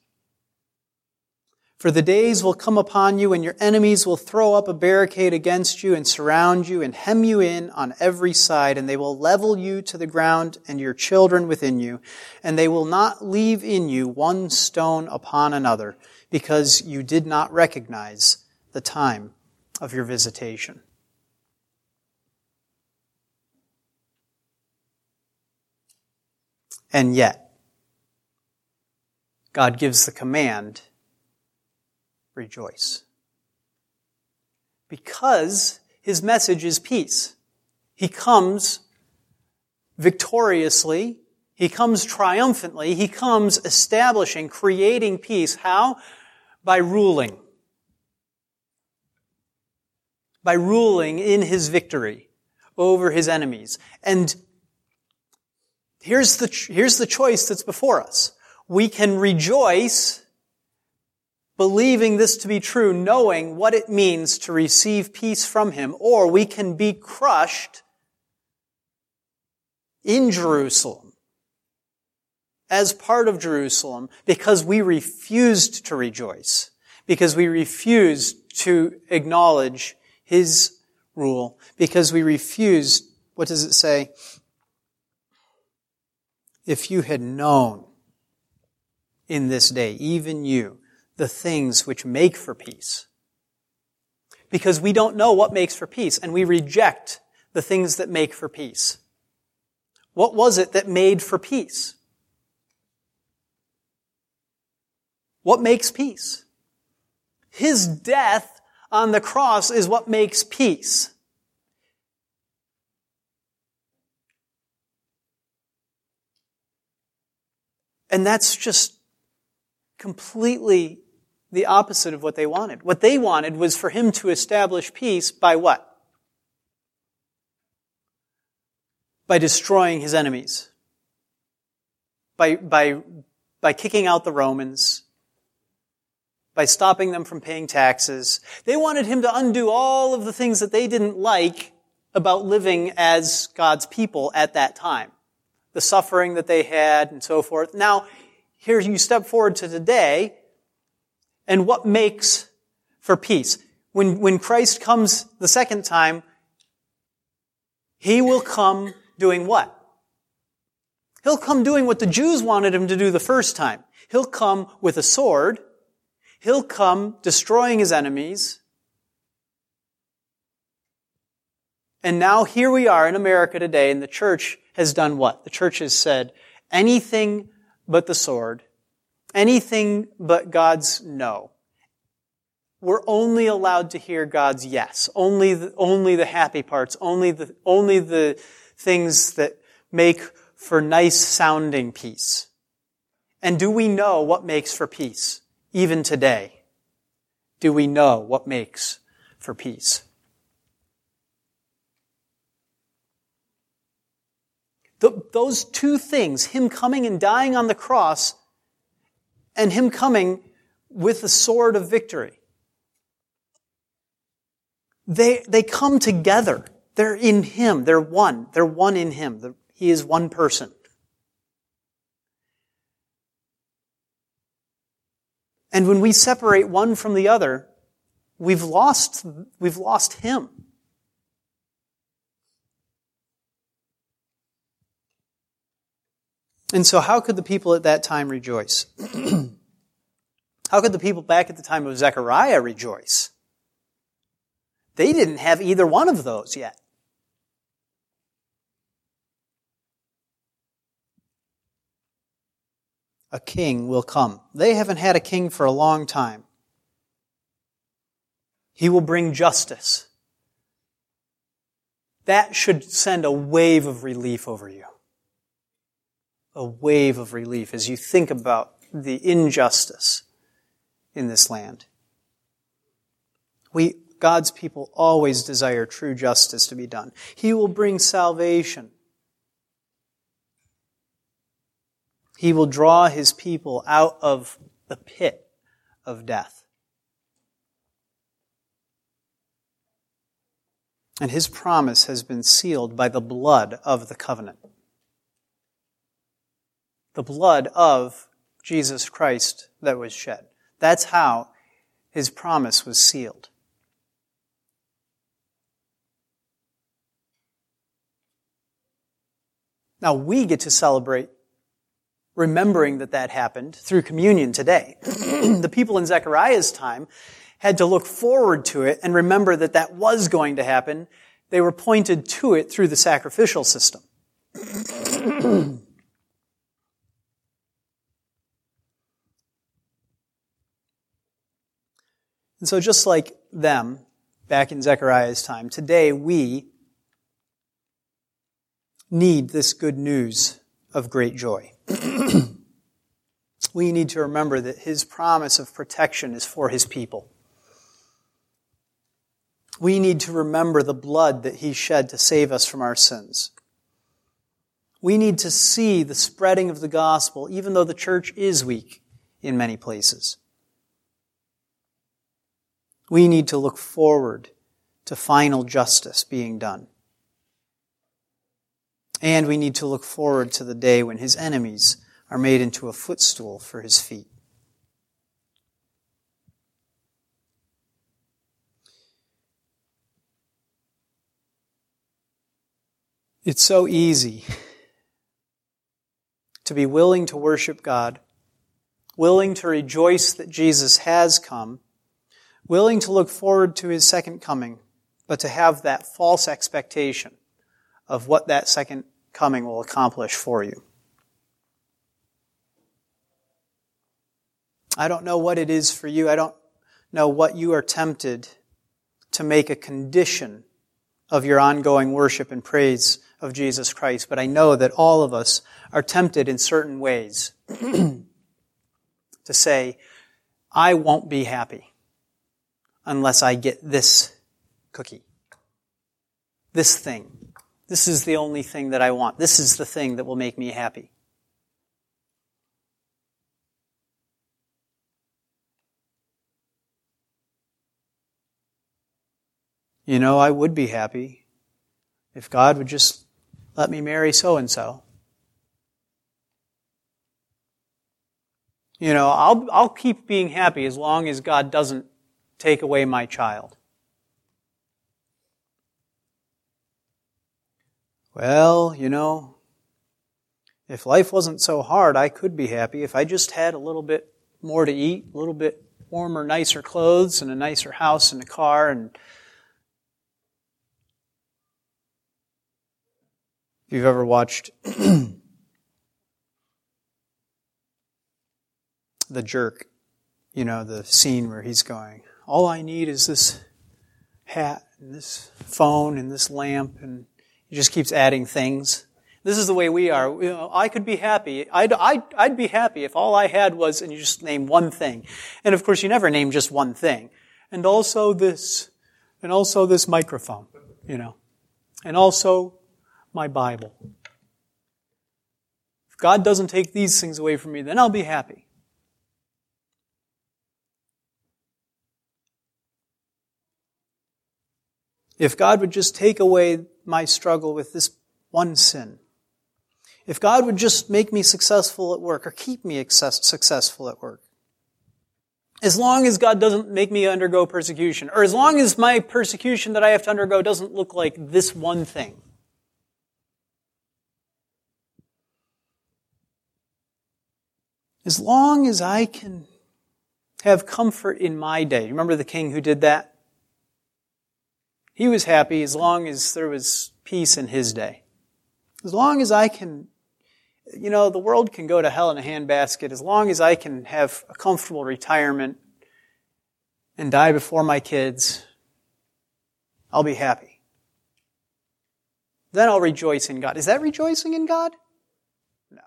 For 1.78 1.92
the 1.92 2.02
days 2.02 2.42
will 2.42 2.54
come 2.54 2.76
upon 2.76 3.20
you 3.20 3.30
when 3.30 3.44
your 3.44 3.54
enemies 3.60 4.04
will 4.04 4.16
throw 4.16 4.54
up 4.54 4.66
a 4.66 4.74
barricade 4.74 5.32
against 5.32 5.84
you 5.84 5.94
and 5.94 6.04
surround 6.04 6.68
you 6.68 6.82
and 6.82 6.92
hem 6.92 7.22
you 7.22 7.38
in 7.38 7.70
on 7.70 7.94
every 8.00 8.32
side, 8.32 8.76
and 8.76 8.88
they 8.88 8.96
will 8.96 9.16
level 9.16 9.56
you 9.56 9.80
to 9.82 9.96
the 9.96 10.06
ground 10.06 10.58
and 10.66 10.80
your 10.80 10.92
children 10.92 11.46
within 11.46 11.78
you, 11.78 12.00
and 12.42 12.58
they 12.58 12.66
will 12.66 12.84
not 12.84 13.24
leave 13.24 13.62
in 13.62 13.88
you 13.88 14.08
one 14.08 14.50
stone 14.50 15.06
upon 15.06 15.54
another, 15.54 15.96
because 16.30 16.82
you 16.82 17.04
did 17.04 17.28
not 17.28 17.52
recognize 17.52 18.38
the 18.72 18.80
time 18.80 19.32
of 19.80 19.94
your 19.94 20.04
visitation. 20.04 20.82
And 26.92 27.14
yet, 27.14 27.52
God 29.52 29.78
gives 29.78 30.06
the 30.06 30.12
command, 30.12 30.82
rejoice. 32.38 33.02
Because 34.88 35.80
his 36.00 36.22
message 36.22 36.64
is 36.64 36.78
peace. 36.78 37.36
He 37.94 38.08
comes 38.08 38.80
victoriously. 39.98 41.18
He 41.54 41.68
comes 41.68 42.04
triumphantly. 42.06 42.94
He 42.94 43.08
comes 43.08 43.58
establishing, 43.64 44.48
creating 44.48 45.18
peace. 45.18 45.56
How? 45.56 45.96
By 46.64 46.78
ruling. 46.78 47.36
By 50.42 50.54
ruling 50.54 51.18
in 51.18 51.42
his 51.42 51.68
victory 51.68 52.30
over 52.78 53.10
his 53.10 53.28
enemies. 53.28 53.78
And 54.02 54.34
here's 56.00 56.38
the, 56.38 56.46
here's 56.72 56.96
the 56.96 57.06
choice 57.06 57.48
that's 57.48 57.64
before 57.64 58.00
us 58.00 58.32
we 58.68 58.88
can 58.88 59.18
rejoice 59.18 60.22
believing 61.58 62.16
this 62.16 62.38
to 62.38 62.48
be 62.48 62.60
true, 62.60 62.94
knowing 62.94 63.56
what 63.56 63.74
it 63.74 63.88
means 63.88 64.38
to 64.38 64.52
receive 64.52 65.12
peace 65.12 65.44
from 65.44 65.72
Him, 65.72 65.94
or 65.98 66.30
we 66.30 66.46
can 66.46 66.76
be 66.76 66.94
crushed 66.94 67.82
in 70.02 70.30
Jerusalem 70.30 71.12
as 72.70 72.92
part 72.92 73.28
of 73.28 73.40
Jerusalem 73.40 74.08
because 74.24 74.64
we 74.64 74.80
refused 74.80 75.84
to 75.86 75.96
rejoice, 75.96 76.70
because 77.06 77.34
we 77.34 77.48
refused 77.48 78.56
to 78.60 79.00
acknowledge 79.10 79.96
His 80.24 80.78
rule, 81.16 81.58
because 81.76 82.12
we 82.12 82.22
refused, 82.22 83.04
what 83.34 83.48
does 83.48 83.64
it 83.64 83.72
say? 83.72 84.10
If 86.64 86.90
you 86.90 87.02
had 87.02 87.20
known 87.20 87.84
in 89.26 89.48
this 89.48 89.70
day, 89.70 89.94
even 89.94 90.44
you, 90.44 90.78
the 91.18 91.28
things 91.28 91.86
which 91.86 92.04
make 92.04 92.36
for 92.36 92.54
peace. 92.54 93.06
Because 94.50 94.80
we 94.80 94.94
don't 94.94 95.16
know 95.16 95.32
what 95.32 95.52
makes 95.52 95.74
for 95.74 95.86
peace, 95.86 96.16
and 96.16 96.32
we 96.32 96.44
reject 96.44 97.20
the 97.52 97.60
things 97.60 97.96
that 97.96 98.08
make 98.08 98.32
for 98.32 98.48
peace. 98.48 98.98
What 100.14 100.34
was 100.34 100.56
it 100.56 100.72
that 100.72 100.88
made 100.88 101.22
for 101.22 101.38
peace? 101.38 101.96
What 105.42 105.60
makes 105.60 105.90
peace? 105.90 106.44
His 107.50 107.86
death 107.86 108.60
on 108.90 109.12
the 109.12 109.20
cross 109.20 109.70
is 109.70 109.88
what 109.88 110.08
makes 110.08 110.44
peace. 110.44 111.10
And 118.08 118.24
that's 118.24 118.56
just 118.56 118.94
completely 119.98 121.00
the 121.50 121.66
opposite 121.66 122.14
of 122.14 122.22
what 122.22 122.34
they 122.34 122.46
wanted. 122.46 122.82
What 122.82 123.00
they 123.00 123.18
wanted 123.18 123.56
was 123.56 123.76
for 123.76 123.90
him 123.90 124.12
to 124.12 124.28
establish 124.28 124.92
peace 124.92 125.32
by 125.32 125.56
what? 125.56 125.84
By 129.26 129.38
destroying 129.38 130.00
his 130.00 130.14
enemies. 130.14 130.70
By, 132.36 132.56
by, 132.56 133.02
by 133.60 133.72
kicking 133.72 134.06
out 134.06 134.24
the 134.24 134.32
Romans. 134.32 135.04
By 136.54 136.66
stopping 136.66 137.12
them 137.12 137.24
from 137.24 137.40
paying 137.40 137.66
taxes. 137.66 138.40
They 138.64 138.76
wanted 138.76 139.06
him 139.06 139.22
to 139.22 139.36
undo 139.36 139.70
all 139.70 140.14
of 140.14 140.24
the 140.24 140.32
things 140.32 140.60
that 140.60 140.72
they 140.72 140.86
didn't 140.86 141.16
like 141.16 141.72
about 142.14 142.44
living 142.44 142.92
as 142.96 143.48
God's 143.54 143.86
people 143.86 144.32
at 144.34 144.54
that 144.54 144.76
time. 144.76 145.12
The 145.72 145.80
suffering 145.80 146.34
that 146.34 146.46
they 146.46 146.62
had 146.62 147.10
and 147.12 147.22
so 147.22 147.42
forth. 147.42 147.74
Now, 147.74 148.06
here 148.56 148.80
you 148.80 148.98
step 148.98 149.24
forward 149.24 149.56
to 149.56 149.68
today, 149.68 150.34
and 151.48 151.66
what 151.66 151.84
makes 151.84 152.48
for 153.00 153.16
peace? 153.16 153.58
When, 153.92 154.20
when 154.20 154.38
Christ 154.38 154.80
comes 154.80 155.24
the 155.40 155.48
second 155.48 155.84
time, 155.84 156.22
he 157.96 158.20
will 158.20 158.42
come 158.42 158.94
doing 159.18 159.46
what? 159.48 159.74
He'll 161.24 161.38
come 161.38 161.64
doing 161.64 161.86
what 161.86 161.98
the 161.98 162.06
Jews 162.06 162.42
wanted 162.42 162.74
him 162.74 162.86
to 162.86 162.96
do 162.96 163.10
the 163.10 163.18
first 163.18 163.56
time. 163.56 163.82
He'll 164.10 164.24
come 164.24 164.68
with 164.80 164.96
a 164.96 165.02
sword. 165.02 165.58
He'll 166.38 166.62
come 166.62 167.16
destroying 167.22 167.80
his 167.80 167.90
enemies. 167.90 168.60
And 172.04 172.20
now 172.20 172.44
here 172.44 172.70
we 172.70 172.86
are 172.86 173.08
in 173.08 173.16
America 173.16 173.58
today, 173.58 173.90
and 173.90 174.00
the 174.00 174.06
church 174.06 174.58
has 174.74 174.94
done 174.94 175.18
what? 175.18 175.42
The 175.42 175.50
church 175.50 175.80
has 175.80 175.92
said, 175.92 176.32
anything 176.70 177.48
but 177.88 178.06
the 178.06 178.14
sword, 178.14 178.62
anything 179.34 180.08
but 180.18 180.50
God's 180.50 181.02
no. 181.02 181.50
We're 182.80 183.02
only 183.06 183.46
allowed 183.46 183.90
to 183.90 183.98
hear 183.98 184.24
God's 184.24 184.64
yes, 184.64 185.10
only 185.14 185.54
the, 185.54 185.74
only 185.76 186.14
the 186.14 186.26
happy 186.26 186.62
parts, 186.62 186.96
only 187.00 187.32
the, 187.32 187.54
only 187.66 187.98
the 187.98 188.40
things 188.76 189.34
that 189.34 189.58
make 189.90 190.20
for 190.54 190.80
nice 190.80 191.16
sounding 191.16 191.92
peace. 191.92 192.48
And 193.42 193.58
do 193.58 193.70
we 193.70 193.88
know 193.88 194.22
what 194.22 194.44
makes 194.44 194.72
for 194.72 194.86
peace, 194.86 195.40
even 195.72 196.02
today? 196.02 196.62
Do 197.60 197.72
we 197.72 197.86
know 197.86 198.18
what 198.20 198.46
makes 198.46 199.00
for 199.38 199.54
peace? 199.54 200.02
those 205.32 205.64
two 205.64 205.96
things, 205.96 206.46
Him 206.46 206.68
coming 206.68 207.06
and 207.06 207.20
dying 207.20 207.54
on 207.54 207.68
the 207.68 207.74
cross, 207.74 208.34
and 209.58 209.72
Him 209.72 209.90
coming 209.90 210.40
with 210.88 211.20
the 211.20 211.28
sword 211.28 211.76
of 211.76 211.90
victory, 211.90 212.38
they, 215.06 215.44
they 215.48 215.62
come 215.62 215.98
together. 215.98 216.64
They're 216.94 217.14
in 217.14 217.42
Him. 217.42 217.84
They're 217.84 218.00
one. 218.00 218.46
They're 218.52 218.64
one 218.64 218.96
in 218.96 219.10
Him. 219.10 219.54
He 219.74 219.90
is 219.90 220.04
one 220.04 220.30
person. 220.30 220.72
And 225.70 225.86
when 225.86 226.00
we 226.00 226.12
separate 226.12 226.68
one 226.68 226.94
from 226.94 227.14
the 227.14 227.28
other, 227.28 227.68
we've 228.38 228.62
lost, 228.62 229.26
we've 229.58 229.76
lost 229.76 230.14
Him. 230.14 230.48
And 236.72 236.86
so, 236.86 237.00
how 237.00 237.20
could 237.20 237.36
the 237.36 237.42
people 237.42 237.74
at 237.74 237.84
that 237.84 238.02
time 238.02 238.28
rejoice? 238.28 238.86
how 240.70 240.80
could 240.82 240.92
the 240.92 240.98
people 240.98 241.22
back 241.22 241.48
at 241.48 241.56
the 241.56 241.62
time 241.62 241.86
of 241.86 241.96
Zechariah 241.96 242.60
rejoice? 242.60 243.30
They 244.96 245.12
didn't 245.12 245.38
have 245.38 245.62
either 245.62 245.86
one 245.86 246.08
of 246.08 246.24
those 246.24 246.56
yet. 246.56 246.78
A 253.30 253.40
king 253.40 253.88
will 253.88 254.02
come. 254.02 254.40
They 254.54 254.74
haven't 254.74 254.96
had 254.96 255.16
a 255.16 255.20
king 255.20 255.50
for 255.50 255.64
a 255.64 255.72
long 255.72 256.06
time. 256.06 256.44
He 258.72 258.88
will 258.88 259.00
bring 259.00 259.32
justice. 259.32 260.08
That 262.24 262.54
should 262.54 262.84
send 262.84 263.24
a 263.24 263.32
wave 263.32 263.86
of 263.86 264.04
relief 264.04 264.48
over 264.48 264.68
you 264.68 264.84
a 266.58 266.64
wave 266.64 267.18
of 267.18 267.32
relief 267.32 267.72
as 267.72 267.88
you 267.88 267.96
think 267.96 268.32
about 268.32 268.74
the 268.92 269.24
injustice 269.24 270.24
in 271.14 271.28
this 271.28 271.48
land. 271.48 271.86
We, 273.72 273.94
God's 274.18 274.50
people 274.50 274.90
always 274.92 275.44
desire 275.44 275.86
true 275.86 276.16
justice 276.16 276.66
to 276.66 276.74
be 276.74 276.88
done. 276.88 277.12
He 277.36 277.54
will 277.54 277.68
bring 277.68 278.00
salvation. 278.00 278.90
He 282.36 282.52
will 282.52 282.66
draw 282.66 283.08
his 283.08 283.32
people 283.32 283.84
out 283.86 284.18
of 284.20 284.58
the 284.88 284.96
pit 284.96 285.46
of 286.04 286.26
death. 286.26 286.64
And 291.20 291.30
his 291.30 291.46
promise 291.46 292.06
has 292.06 292.24
been 292.24 292.42
sealed 292.42 292.96
by 292.96 293.08
the 293.08 293.20
blood 293.20 293.78
of 293.84 294.08
the 294.08 294.16
covenant 294.16 294.58
the 297.18 297.22
blood 297.24 297.66
of 297.74 298.28
Jesus 298.62 299.08
Christ 299.08 299.70
that 299.82 299.98
was 299.98 300.12
shed. 300.12 300.46
That's 300.78 301.02
how 301.02 301.48
his 302.12 302.30
promise 302.30 302.86
was 302.86 302.96
sealed. 302.96 303.48
Now 310.00 310.14
we 310.14 310.46
get 310.46 310.60
to 310.60 310.70
celebrate 310.70 311.28
remembering 312.36 312.98
that 312.98 313.10
that 313.10 313.30
happened 313.30 313.74
through 313.74 314.02
communion 314.02 314.52
today. 314.52 314.94
the 315.02 315.68
people 315.72 315.98
in 315.98 316.06
Zechariah's 316.06 316.70
time 316.70 317.08
had 317.58 317.78
to 317.78 317.84
look 317.84 318.06
forward 318.06 318.64
to 318.66 318.82
it 318.82 319.00
and 319.02 319.12
remember 319.12 319.56
that 319.56 319.72
that 319.72 319.92
was 319.92 320.28
going 320.28 320.54
to 320.54 320.62
happen. 320.62 321.08
They 321.50 321.60
were 321.60 321.72
pointed 321.72 322.28
to 322.28 322.54
it 322.54 322.70
through 322.70 322.86
the 322.86 322.94
sacrificial 322.94 323.64
system. 323.64 324.02
And 332.60 332.68
so 332.68 332.80
just 332.80 333.06
like 333.06 333.36
them, 333.52 334.00
back 334.48 334.72
in 334.72 334.82
Zechariah's 334.82 335.42
time, 335.42 335.68
today 335.68 336.12
we 336.12 336.66
need 339.10 339.50
this 339.50 339.72
good 339.72 339.96
news 339.96 340.60
of 340.92 341.10
great 341.10 341.36
joy. 341.36 341.72
we 343.74 343.92
need 343.92 344.08
to 344.10 344.20
remember 344.20 344.60
that 344.60 344.78
his 344.78 345.04
promise 345.04 345.58
of 345.58 345.72
protection 345.72 346.34
is 346.34 346.44
for 346.44 346.68
his 346.68 346.84
people. 346.84 347.28
We 349.80 350.00
need 350.00 350.20
to 350.20 350.32
remember 350.32 350.82
the 350.82 350.94
blood 350.94 351.44
that 351.44 351.56
he 351.56 351.72
shed 351.72 352.08
to 352.08 352.18
save 352.18 352.50
us 352.50 352.66
from 352.66 352.82
our 352.82 352.96
sins. 352.96 353.52
We 355.00 355.16
need 355.16 355.38
to 355.38 355.50
see 355.50 356.02
the 356.02 356.16
spreading 356.16 356.70
of 356.70 356.80
the 356.80 356.88
gospel, 356.88 357.48
even 357.48 357.74
though 357.74 357.84
the 357.84 357.94
church 357.94 358.32
is 358.34 358.64
weak 358.64 359.02
in 359.40 359.56
many 359.56 359.76
places. 359.76 360.38
We 363.10 363.28
need 363.28 363.48
to 363.48 363.58
look 363.58 363.78
forward 363.78 364.50
to 365.06 365.16
final 365.16 365.64
justice 365.64 366.24
being 366.24 366.58
done. 366.58 366.88
And 369.20 369.46
we 369.46 369.56
need 369.56 369.74
to 369.76 369.86
look 369.86 370.04
forward 370.04 370.52
to 370.52 370.64
the 370.64 370.74
day 370.74 371.02
when 371.02 371.18
his 371.18 371.36
enemies 371.36 371.96
are 372.30 372.38
made 372.38 372.60
into 372.60 372.88
a 372.88 372.92
footstool 372.92 373.58
for 373.58 373.82
his 373.82 374.00
feet. 374.00 374.26
It's 383.44 383.62
so 383.62 383.88
easy 383.88 384.44
to 386.64 386.74
be 386.74 386.84
willing 386.84 387.24
to 387.26 387.36
worship 387.38 387.82
God, 387.82 388.20
willing 389.16 389.54
to 389.54 389.68
rejoice 389.68 390.34
that 390.34 390.50
Jesus 390.50 390.98
has 390.98 391.38
come, 391.38 391.80
willing 392.68 393.00
to 393.00 393.12
look 393.12 393.30
forward 393.30 393.74
to 393.76 393.88
his 393.88 394.06
second 394.06 394.40
coming, 394.40 394.78
but 395.26 395.40
to 395.40 395.48
have 395.48 395.82
that 395.82 396.06
false 396.06 396.46
expectation 396.46 397.32
of 398.06 398.28
what 398.28 398.48
that 398.48 398.68
second 398.68 399.04
coming 399.32 399.64
will 399.64 399.80
accomplish 399.80 400.34
for 400.34 400.62
you. 400.62 400.82
I 404.96 405.08
don't 405.08 405.24
know 405.24 405.38
what 405.38 405.58
it 405.58 405.70
is 405.70 405.90
for 405.90 406.08
you. 406.08 406.28
I 406.28 406.36
don't 406.36 406.54
know 407.12 407.28
what 407.28 407.56
you 407.56 407.72
are 407.72 407.82
tempted 407.82 408.48
to 409.32 409.44
make 409.44 409.70
a 409.70 409.76
condition 409.76 410.64
of 411.30 411.44
your 411.44 411.60
ongoing 411.60 412.12
worship 412.12 412.50
and 412.50 412.64
praise 412.64 413.18
of 413.40 413.52
Jesus 413.52 413.92
Christ, 413.92 414.28
but 414.28 414.38
I 414.38 414.46
know 414.46 414.74
that 414.74 414.90
all 414.92 415.22
of 415.22 415.32
us 415.32 415.62
are 415.92 416.02
tempted 416.02 416.48
in 416.48 416.58
certain 416.58 416.98
ways 417.00 417.52
to 417.68 418.24
say, 419.50 419.98
I 420.72 420.94
won't 420.94 421.28
be 421.28 421.44
happy 421.44 421.92
unless 423.08 423.42
I 423.42 423.54
get 423.54 423.78
this 423.82 424.36
cookie. 424.92 425.24
This 426.74 426.98
thing. 426.98 427.52
This 427.88 428.06
is 428.06 428.24
the 428.24 428.36
only 428.36 428.62
thing 428.62 428.90
that 428.90 429.00
I 429.00 429.12
want. 429.12 429.38
This 429.38 429.58
is 429.58 429.78
the 429.78 429.86
thing 429.86 430.16
that 430.16 430.24
will 430.24 430.36
make 430.36 430.58
me 430.58 430.68
happy. 430.68 431.10
You 440.04 440.18
know, 440.18 440.38
I 440.38 440.50
would 440.50 440.74
be 440.74 440.86
happy 440.86 441.46
if 442.34 442.50
God 442.50 442.76
would 442.76 442.86
just 442.86 443.26
let 443.74 443.90
me 443.90 444.02
marry 444.02 444.32
so 444.32 444.58
and 444.58 444.70
so. 444.70 445.02
You 448.98 449.14
know, 449.14 449.28
I'll, 449.30 449.66
I'll 449.70 449.88
keep 449.88 450.26
being 450.26 450.48
happy 450.48 450.84
as 450.84 450.96
long 450.96 451.28
as 451.28 451.40
God 451.40 451.70
doesn't 451.70 452.06
take 452.58 452.82
away 452.82 453.04
my 453.04 453.26
child. 453.26 453.76
Well, 458.34 458.94
you 458.94 459.08
know, 459.08 459.56
if 460.88 461.06
life 461.06 461.32
wasn't 461.32 461.60
so 461.60 461.82
hard, 461.82 462.16
I 462.16 462.28
could 462.28 462.56
be 462.56 462.68
happy 462.68 463.02
if 463.02 463.16
I 463.16 463.24
just 463.24 463.52
had 463.52 463.74
a 463.74 463.78
little 463.78 464.02
bit 464.02 464.32
more 464.62 464.84
to 464.84 464.92
eat, 464.92 465.26
a 465.34 465.38
little 465.38 465.54
bit 465.54 465.82
warmer, 466.10 466.44
nicer 466.44 466.82
clothes, 466.82 467.42
and 467.42 467.50
a 467.50 467.54
nicer 467.54 467.92
house 467.92 468.32
and 468.32 468.42
a 468.42 468.46
car. 468.46 468.90
And 468.90 469.10
if 473.86 473.92
you've 473.92 474.04
ever 474.04 474.24
watched 474.24 474.70
The 479.30 479.42
Jerk, 479.42 479.86
you 480.54 480.64
know, 480.64 480.84
the 480.84 481.04
scene 481.04 481.50
where 481.50 481.60
he's 481.60 481.82
going, 481.82 482.22
all 482.48 482.66
I 482.66 482.82
need 482.82 483.08
is 483.08 483.26
this 483.26 483.60
hat 484.44 484.82
and 484.98 485.14
this 485.14 485.50
phone 485.54 486.16
and 486.16 486.32
this 486.32 486.50
lamp, 486.50 486.96
and 487.02 487.26
he 487.68 487.76
just 487.76 487.92
keeps 487.92 488.10
adding 488.10 488.46
things. 488.46 489.06
This 489.44 489.58
is 489.58 489.66
the 489.66 489.74
way 489.74 489.88
we 489.88 490.10
are. 490.10 490.30
You 490.42 490.50
know, 490.50 490.70
I 490.72 490.88
could 490.88 491.04
be 491.04 491.16
happy. 491.16 491.70
I'd, 491.70 491.92
I'd, 491.92 492.22
I'd 492.36 492.56
be 492.56 492.66
happy 492.66 493.04
if 493.04 493.14
all 493.14 493.34
I 493.34 493.46
had 493.46 493.74
was, 493.74 494.02
and 494.02 494.10
you 494.10 494.18
just 494.18 494.42
name 494.42 494.66
one 494.66 494.90
thing. 494.90 495.26
And 495.62 495.74
of 495.74 495.84
course, 495.84 496.02
you 496.02 496.08
never 496.08 496.30
name 496.30 496.50
just 496.50 496.70
one 496.70 496.94
thing. 496.94 497.30
And 497.70 497.84
also 497.84 498.32
this, 498.32 498.90
and 499.42 499.52
also 499.52 499.84
this 499.84 500.08
microphone, 500.08 500.66
you 501.06 501.18
know, 501.18 501.36
and 502.04 502.16
also 502.16 502.78
my 503.34 503.46
Bible. 503.46 503.94
If 506.10 506.16
God 506.16 506.42
doesn't 506.42 506.68
take 506.68 506.94
these 506.94 507.20
things 507.20 507.38
away 507.38 507.58
from 507.58 507.72
me, 507.72 507.82
then 507.82 507.98
I'll 507.98 508.08
be 508.08 508.22
happy. 508.22 508.67
If 515.38 515.56
God 515.56 515.80
would 515.80 515.90
just 515.90 516.14
take 516.14 516.40
away 516.40 516.86
my 517.04 517.24
struggle 517.24 517.72
with 517.72 517.92
this 517.92 518.10
one 518.50 518.76
sin, 518.76 519.18
if 520.26 520.40
God 520.40 520.66
would 520.66 520.76
just 520.76 521.08
make 521.08 521.32
me 521.32 521.42
successful 521.42 522.12
at 522.12 522.20
work 522.20 522.46
or 522.46 522.50
keep 522.50 522.84
me 522.84 523.04
successful 523.08 524.08
at 524.08 524.20
work, 524.20 524.42
as 525.80 525.96
long 525.96 526.26
as 526.26 526.38
God 526.38 526.60
doesn't 526.60 526.90
make 526.90 527.12
me 527.12 527.26
undergo 527.26 527.64
persecution, 527.64 528.30
or 528.34 528.42
as 528.42 528.52
long 528.52 528.80
as 528.80 528.98
my 528.98 529.20
persecution 529.20 529.92
that 529.92 530.02
I 530.02 530.10
have 530.10 530.24
to 530.24 530.30
undergo 530.30 530.60
doesn't 530.60 530.92
look 530.92 531.14
like 531.14 531.34
this 531.38 531.74
one 531.74 532.04
thing. 532.04 532.42
As 538.26 538.40
long 538.40 538.86
as 538.86 539.00
I 539.00 539.24
can 539.24 539.66
have 540.64 540.84
comfort 540.84 541.38
in 541.38 541.56
my 541.56 541.84
day. 541.84 542.08
Remember 542.08 542.36
the 542.36 542.44
king 542.44 542.72
who 542.72 542.80
did 542.80 543.00
that? 543.00 543.34
He 545.18 545.26
was 545.26 545.46
happy 545.46 545.82
as 545.82 545.96
long 545.96 546.28
as 546.28 546.54
there 546.54 546.68
was 546.68 547.10
peace 547.24 547.56
in 547.56 547.66
his 547.66 547.92
day. 547.92 548.22
As 549.04 549.12
long 549.12 549.42
as 549.42 549.50
I 549.50 549.66
can, 549.66 550.06
you 550.96 551.10
know, 551.10 551.28
the 551.28 551.40
world 551.40 551.72
can 551.72 551.88
go 551.88 552.00
to 552.00 552.08
hell 552.08 552.30
in 552.30 552.38
a 552.38 552.40
handbasket. 552.40 553.10
As 553.10 553.20
long 553.20 553.50
as 553.50 553.60
I 553.60 553.74
can 553.74 554.04
have 554.04 554.44
a 554.48 554.54
comfortable 554.54 555.04
retirement 555.04 555.78
and 557.16 557.32
die 557.32 557.50
before 557.50 557.82
my 557.82 557.98
kids, 557.98 558.64
I'll 560.12 560.22
be 560.22 560.34
happy. 560.34 560.82
Then 562.70 562.88
I'll 562.88 563.00
rejoice 563.00 563.50
in 563.50 563.58
God. 563.58 563.76
Is 563.76 563.86
that 563.86 564.00
rejoicing 564.00 564.54
in 564.54 564.66
God? 564.66 564.92
No. 565.90 566.02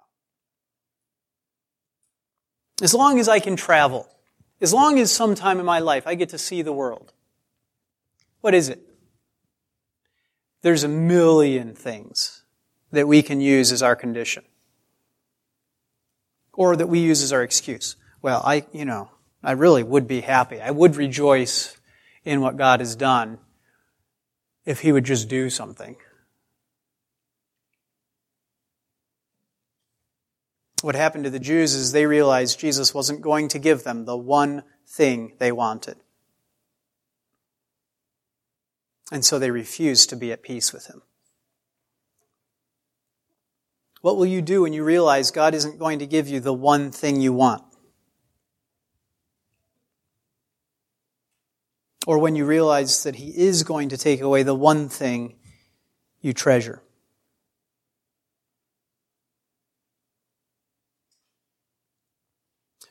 As 2.82 2.94
long 2.94 3.20
as 3.20 3.28
I 3.28 3.42
can 3.42 3.58
travel, 3.58 4.08
as 4.62 4.72
long 4.72 5.00
as 5.00 5.12
sometime 5.12 5.60
in 5.60 5.66
my 5.66 5.80
life 5.80 6.08
I 6.08 6.16
get 6.16 6.30
to 6.30 6.38
see 6.38 6.62
the 6.62 6.72
world, 6.72 7.12
what 8.40 8.54
is 8.54 8.70
it? 8.70 8.88
There's 10.62 10.84
a 10.84 10.88
million 10.88 11.74
things 11.74 12.44
that 12.92 13.08
we 13.08 13.22
can 13.24 13.42
use 13.42 13.72
as 13.72 13.82
our 13.82 13.96
condition. 13.96 14.44
Or 16.54 16.76
that 16.76 16.88
we 16.88 17.00
use 17.00 17.24
as 17.24 17.34
our 17.34 17.42
excuse. 17.42 17.96
Well, 18.22 18.42
I, 18.46 18.66
you 18.72 18.86
know, 18.86 19.10
I 19.44 19.54
really 19.54 19.84
would 19.84 20.08
be 20.08 20.22
happy. 20.22 20.62
I 20.62 20.72
would 20.72 20.96
rejoice 20.96 21.78
in 22.24 22.42
what 22.42 22.58
God 22.58 22.80
has 22.80 22.96
done 22.96 23.40
if 24.66 24.82
He 24.82 24.92
would 24.92 25.06
just 25.06 25.28
do 25.28 25.50
something. 25.50 25.96
What 30.82 30.96
happened 30.96 31.24
to 31.26 31.30
the 31.30 31.40
Jews 31.40 31.74
is 31.74 31.92
they 31.92 32.06
realized 32.06 32.60
Jesus 32.60 32.94
wasn't 32.94 33.22
going 33.22 33.48
to 33.50 33.60
give 33.60 33.84
them 33.84 34.06
the 34.06 34.18
one 34.18 34.64
thing 34.88 35.34
they 35.40 35.52
wanted. 35.52 35.98
And 39.12 39.26
so 39.26 39.38
they 39.38 39.52
refuse 39.52 40.08
to 40.08 40.16
be 40.16 40.32
at 40.32 40.42
peace 40.42 40.72
with 40.72 40.88
Him. 40.88 41.02
What 44.02 44.16
will 44.16 44.26
you 44.26 44.42
do 44.42 44.64
when 44.64 44.74
you 44.74 44.84
realize 44.84 45.30
God 45.30 45.54
isn't 45.54 45.78
going 45.78 46.00
to 46.00 46.08
give 46.08 46.28
you 46.28 46.40
the 46.40 46.54
one 46.54 46.92
thing 46.92 47.22
you 47.22 47.34
want? 47.34 47.64
Or 52.08 52.18
when 52.18 52.36
you 52.36 52.46
realize 52.46 53.04
that 53.04 53.18
He 53.18 53.30
is 53.30 53.64
going 53.64 53.90
to 53.90 53.98
take 53.98 54.22
away 54.22 54.44
the 54.44 54.56
one 54.56 54.90
thing 54.90 55.36
you 56.22 56.34
treasure? 56.34 56.82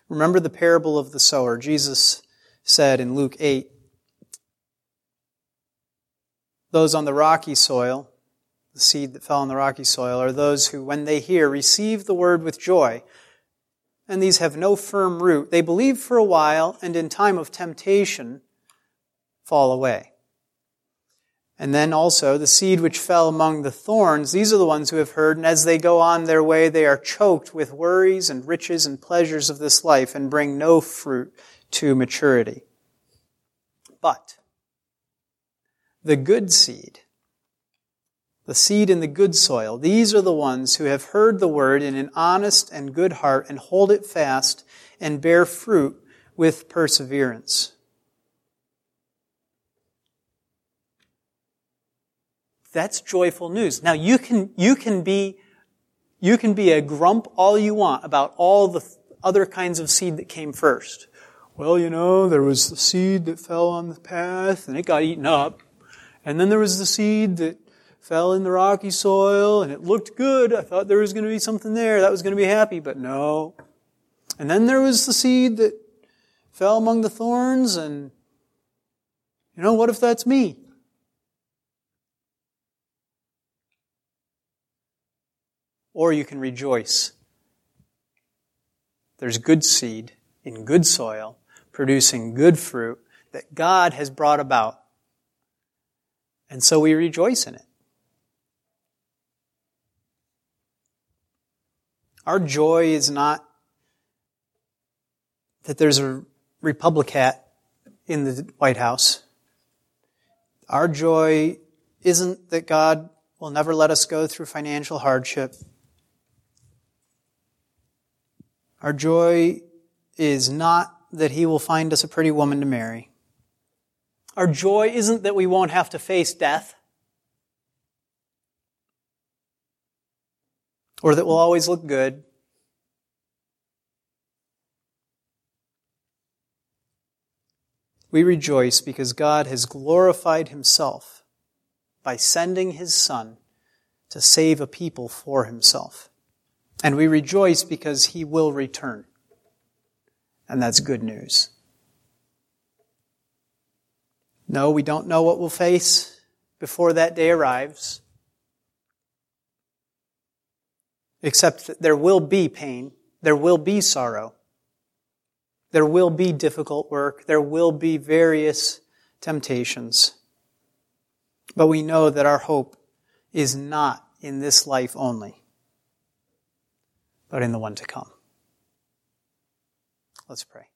Remember 0.08 0.38
the 0.38 0.50
parable 0.50 0.98
of 0.98 1.12
the 1.12 1.20
sower. 1.20 1.56
Jesus 1.56 2.22
said 2.62 3.00
in 3.00 3.14
Luke 3.14 3.36
8, 3.40 3.68
those 6.70 6.94
on 6.94 7.04
the 7.04 7.14
rocky 7.14 7.54
soil, 7.54 8.08
the 8.74 8.80
seed 8.80 9.12
that 9.14 9.22
fell 9.22 9.40
on 9.40 9.48
the 9.48 9.56
rocky 9.56 9.84
soil, 9.84 10.20
are 10.20 10.32
those 10.32 10.68
who, 10.68 10.84
when 10.84 11.04
they 11.04 11.20
hear, 11.20 11.48
receive 11.48 12.04
the 12.04 12.14
word 12.14 12.42
with 12.42 12.60
joy. 12.60 13.02
And 14.08 14.22
these 14.22 14.38
have 14.38 14.56
no 14.56 14.76
firm 14.76 15.22
root. 15.22 15.50
They 15.50 15.60
believe 15.60 15.98
for 15.98 16.16
a 16.16 16.24
while, 16.24 16.78
and 16.82 16.96
in 16.96 17.08
time 17.08 17.38
of 17.38 17.50
temptation, 17.50 18.42
fall 19.44 19.72
away. 19.72 20.12
And 21.58 21.74
then 21.74 21.92
also 21.92 22.38
the 22.38 22.46
seed 22.46 22.80
which 22.80 22.98
fell 22.98 23.28
among 23.28 23.62
the 23.62 23.70
thorns, 23.70 24.32
these 24.32 24.52
are 24.52 24.56
the 24.56 24.64
ones 24.64 24.88
who 24.88 24.96
have 24.96 25.10
heard, 25.10 25.36
and 25.36 25.44
as 25.44 25.64
they 25.64 25.76
go 25.76 26.00
on 26.00 26.24
their 26.24 26.42
way, 26.42 26.70
they 26.70 26.86
are 26.86 26.96
choked 26.96 27.52
with 27.52 27.72
worries 27.72 28.30
and 28.30 28.48
riches 28.48 28.86
and 28.86 29.02
pleasures 29.02 29.50
of 29.50 29.58
this 29.58 29.84
life 29.84 30.14
and 30.14 30.30
bring 30.30 30.56
no 30.56 30.80
fruit 30.80 31.34
to 31.72 31.94
maturity. 31.94 32.62
But 34.00 34.38
the 36.02 36.16
good 36.16 36.52
seed, 36.52 37.00
the 38.46 38.54
seed 38.54 38.90
in 38.90 39.00
the 39.00 39.06
good 39.06 39.34
soil, 39.34 39.78
these 39.78 40.14
are 40.14 40.22
the 40.22 40.32
ones 40.32 40.76
who 40.76 40.84
have 40.84 41.04
heard 41.06 41.38
the 41.38 41.48
word 41.48 41.82
in 41.82 41.94
an 41.94 42.10
honest 42.14 42.70
and 42.72 42.94
good 42.94 43.14
heart 43.14 43.46
and 43.48 43.58
hold 43.58 43.90
it 43.90 44.06
fast 44.06 44.64
and 45.00 45.20
bear 45.20 45.44
fruit 45.44 46.02
with 46.36 46.68
perseverance. 46.68 47.72
That's 52.72 53.00
joyful 53.00 53.48
news. 53.48 53.82
Now 53.82 53.92
you 53.92 54.16
can, 54.18 54.50
you 54.56 54.76
can 54.76 55.02
be, 55.02 55.38
you 56.20 56.38
can 56.38 56.54
be 56.54 56.70
a 56.70 56.80
grump 56.80 57.26
all 57.36 57.58
you 57.58 57.74
want 57.74 58.04
about 58.04 58.34
all 58.36 58.68
the 58.68 58.84
other 59.22 59.44
kinds 59.44 59.80
of 59.80 59.90
seed 59.90 60.16
that 60.16 60.28
came 60.28 60.52
first. 60.52 61.08
Well, 61.56 61.78
you 61.78 61.90
know, 61.90 62.28
there 62.28 62.42
was 62.42 62.70
the 62.70 62.76
seed 62.76 63.26
that 63.26 63.38
fell 63.38 63.68
on 63.68 63.88
the 63.90 64.00
path 64.00 64.68
and 64.68 64.78
it 64.78 64.86
got 64.86 65.02
eaten 65.02 65.26
up. 65.26 65.62
And 66.24 66.38
then 66.38 66.48
there 66.48 66.58
was 66.58 66.78
the 66.78 66.86
seed 66.86 67.38
that 67.38 67.58
fell 67.98 68.32
in 68.32 68.44
the 68.44 68.50
rocky 68.50 68.90
soil 68.90 69.62
and 69.62 69.72
it 69.72 69.82
looked 69.82 70.16
good. 70.16 70.52
I 70.52 70.62
thought 70.62 70.88
there 70.88 70.98
was 70.98 71.12
going 71.12 71.24
to 71.24 71.30
be 71.30 71.38
something 71.38 71.74
there 71.74 72.00
that 72.00 72.10
was 72.10 72.22
going 72.22 72.32
to 72.32 72.40
be 72.40 72.48
happy, 72.48 72.80
but 72.80 72.96
no. 72.96 73.54
And 74.38 74.50
then 74.50 74.66
there 74.66 74.80
was 74.80 75.06
the 75.06 75.12
seed 75.12 75.56
that 75.58 75.74
fell 76.52 76.76
among 76.76 77.00
the 77.00 77.10
thorns 77.10 77.76
and, 77.76 78.10
you 79.56 79.62
know, 79.62 79.74
what 79.74 79.90
if 79.90 80.00
that's 80.00 80.26
me? 80.26 80.56
or 86.00 86.12
you 86.12 86.24
can 86.24 86.38
rejoice. 86.38 87.12
There's 89.18 89.38
good 89.38 89.64
seed 89.64 90.12
in 90.44 90.64
good 90.64 90.86
soil, 90.86 91.36
producing 91.72 92.34
good 92.34 92.58
fruit 92.58 92.98
that 93.32 93.54
God 93.54 93.92
has 93.92 94.08
brought 94.08 94.40
about. 94.40 94.80
And 96.50 96.62
so 96.62 96.80
we 96.80 96.94
rejoice 96.94 97.46
in 97.46 97.54
it. 97.54 97.64
Our 102.26 102.40
joy 102.40 102.86
is 102.86 103.08
not 103.10 103.44
that 105.64 105.78
there's 105.78 105.98
a 105.98 106.24
Republicat 106.62 107.34
in 108.06 108.24
the 108.24 108.48
White 108.58 108.76
House. 108.76 109.22
Our 110.68 110.88
joy 110.88 111.58
isn't 112.02 112.50
that 112.50 112.66
God 112.66 113.08
will 113.38 113.50
never 113.50 113.74
let 113.74 113.90
us 113.90 114.04
go 114.04 114.26
through 114.26 114.46
financial 114.46 114.98
hardship. 114.98 115.54
Our 118.82 118.92
joy 118.92 119.60
is 120.16 120.48
not 120.50 120.96
that 121.12 121.32
he 121.32 121.46
will 121.46 121.58
find 121.58 121.92
us 121.92 122.04
a 122.04 122.08
pretty 122.08 122.30
woman 122.30 122.60
to 122.60 122.66
marry. 122.66 123.09
Our 124.40 124.46
joy 124.46 124.90
isn't 124.94 125.22
that 125.24 125.34
we 125.34 125.46
won't 125.46 125.70
have 125.70 125.90
to 125.90 125.98
face 125.98 126.32
death. 126.32 126.74
Or 131.02 131.14
that 131.14 131.26
we'll 131.26 131.36
always 131.36 131.68
look 131.68 131.84
good. 131.84 132.24
We 138.10 138.22
rejoice 138.22 138.80
because 138.80 139.12
God 139.12 139.46
has 139.46 139.66
glorified 139.66 140.48
himself 140.48 141.22
by 142.02 142.16
sending 142.16 142.70
his 142.70 142.94
Son 142.94 143.36
to 144.08 144.22
save 144.22 144.58
a 144.58 144.66
people 144.66 145.10
for 145.10 145.44
himself. 145.44 146.08
And 146.82 146.96
we 146.96 147.06
rejoice 147.06 147.62
because 147.62 148.06
he 148.06 148.24
will 148.24 148.54
return. 148.54 149.04
And 150.48 150.62
that's 150.62 150.80
good 150.80 151.02
news. 151.02 151.50
No, 154.50 154.70
we 154.70 154.82
don't 154.82 155.06
know 155.06 155.22
what 155.22 155.38
we'll 155.38 155.48
face 155.48 156.20
before 156.58 156.92
that 156.92 157.14
day 157.14 157.30
arrives. 157.30 158.02
Except 161.22 161.66
that 161.66 161.82
there 161.82 161.96
will 161.96 162.20
be 162.20 162.48
pain. 162.48 162.92
There 163.22 163.36
will 163.36 163.58
be 163.58 163.80
sorrow. 163.80 164.34
There 165.70 165.86
will 165.86 166.10
be 166.10 166.32
difficult 166.32 166.90
work. 166.90 167.26
There 167.26 167.40
will 167.40 167.70
be 167.70 167.96
various 167.96 168.80
temptations. 169.20 170.14
But 171.54 171.68
we 171.68 171.82
know 171.82 172.10
that 172.10 172.26
our 172.26 172.38
hope 172.38 172.76
is 173.32 173.54
not 173.54 174.06
in 174.20 174.40
this 174.40 174.66
life 174.66 174.92
only 174.96 175.40
but 177.30 177.42
in 177.42 177.52
the 177.52 177.58
one 177.58 177.76
to 177.76 177.84
come. 177.84 178.10
Let's 180.28 180.44
pray. 180.44 180.69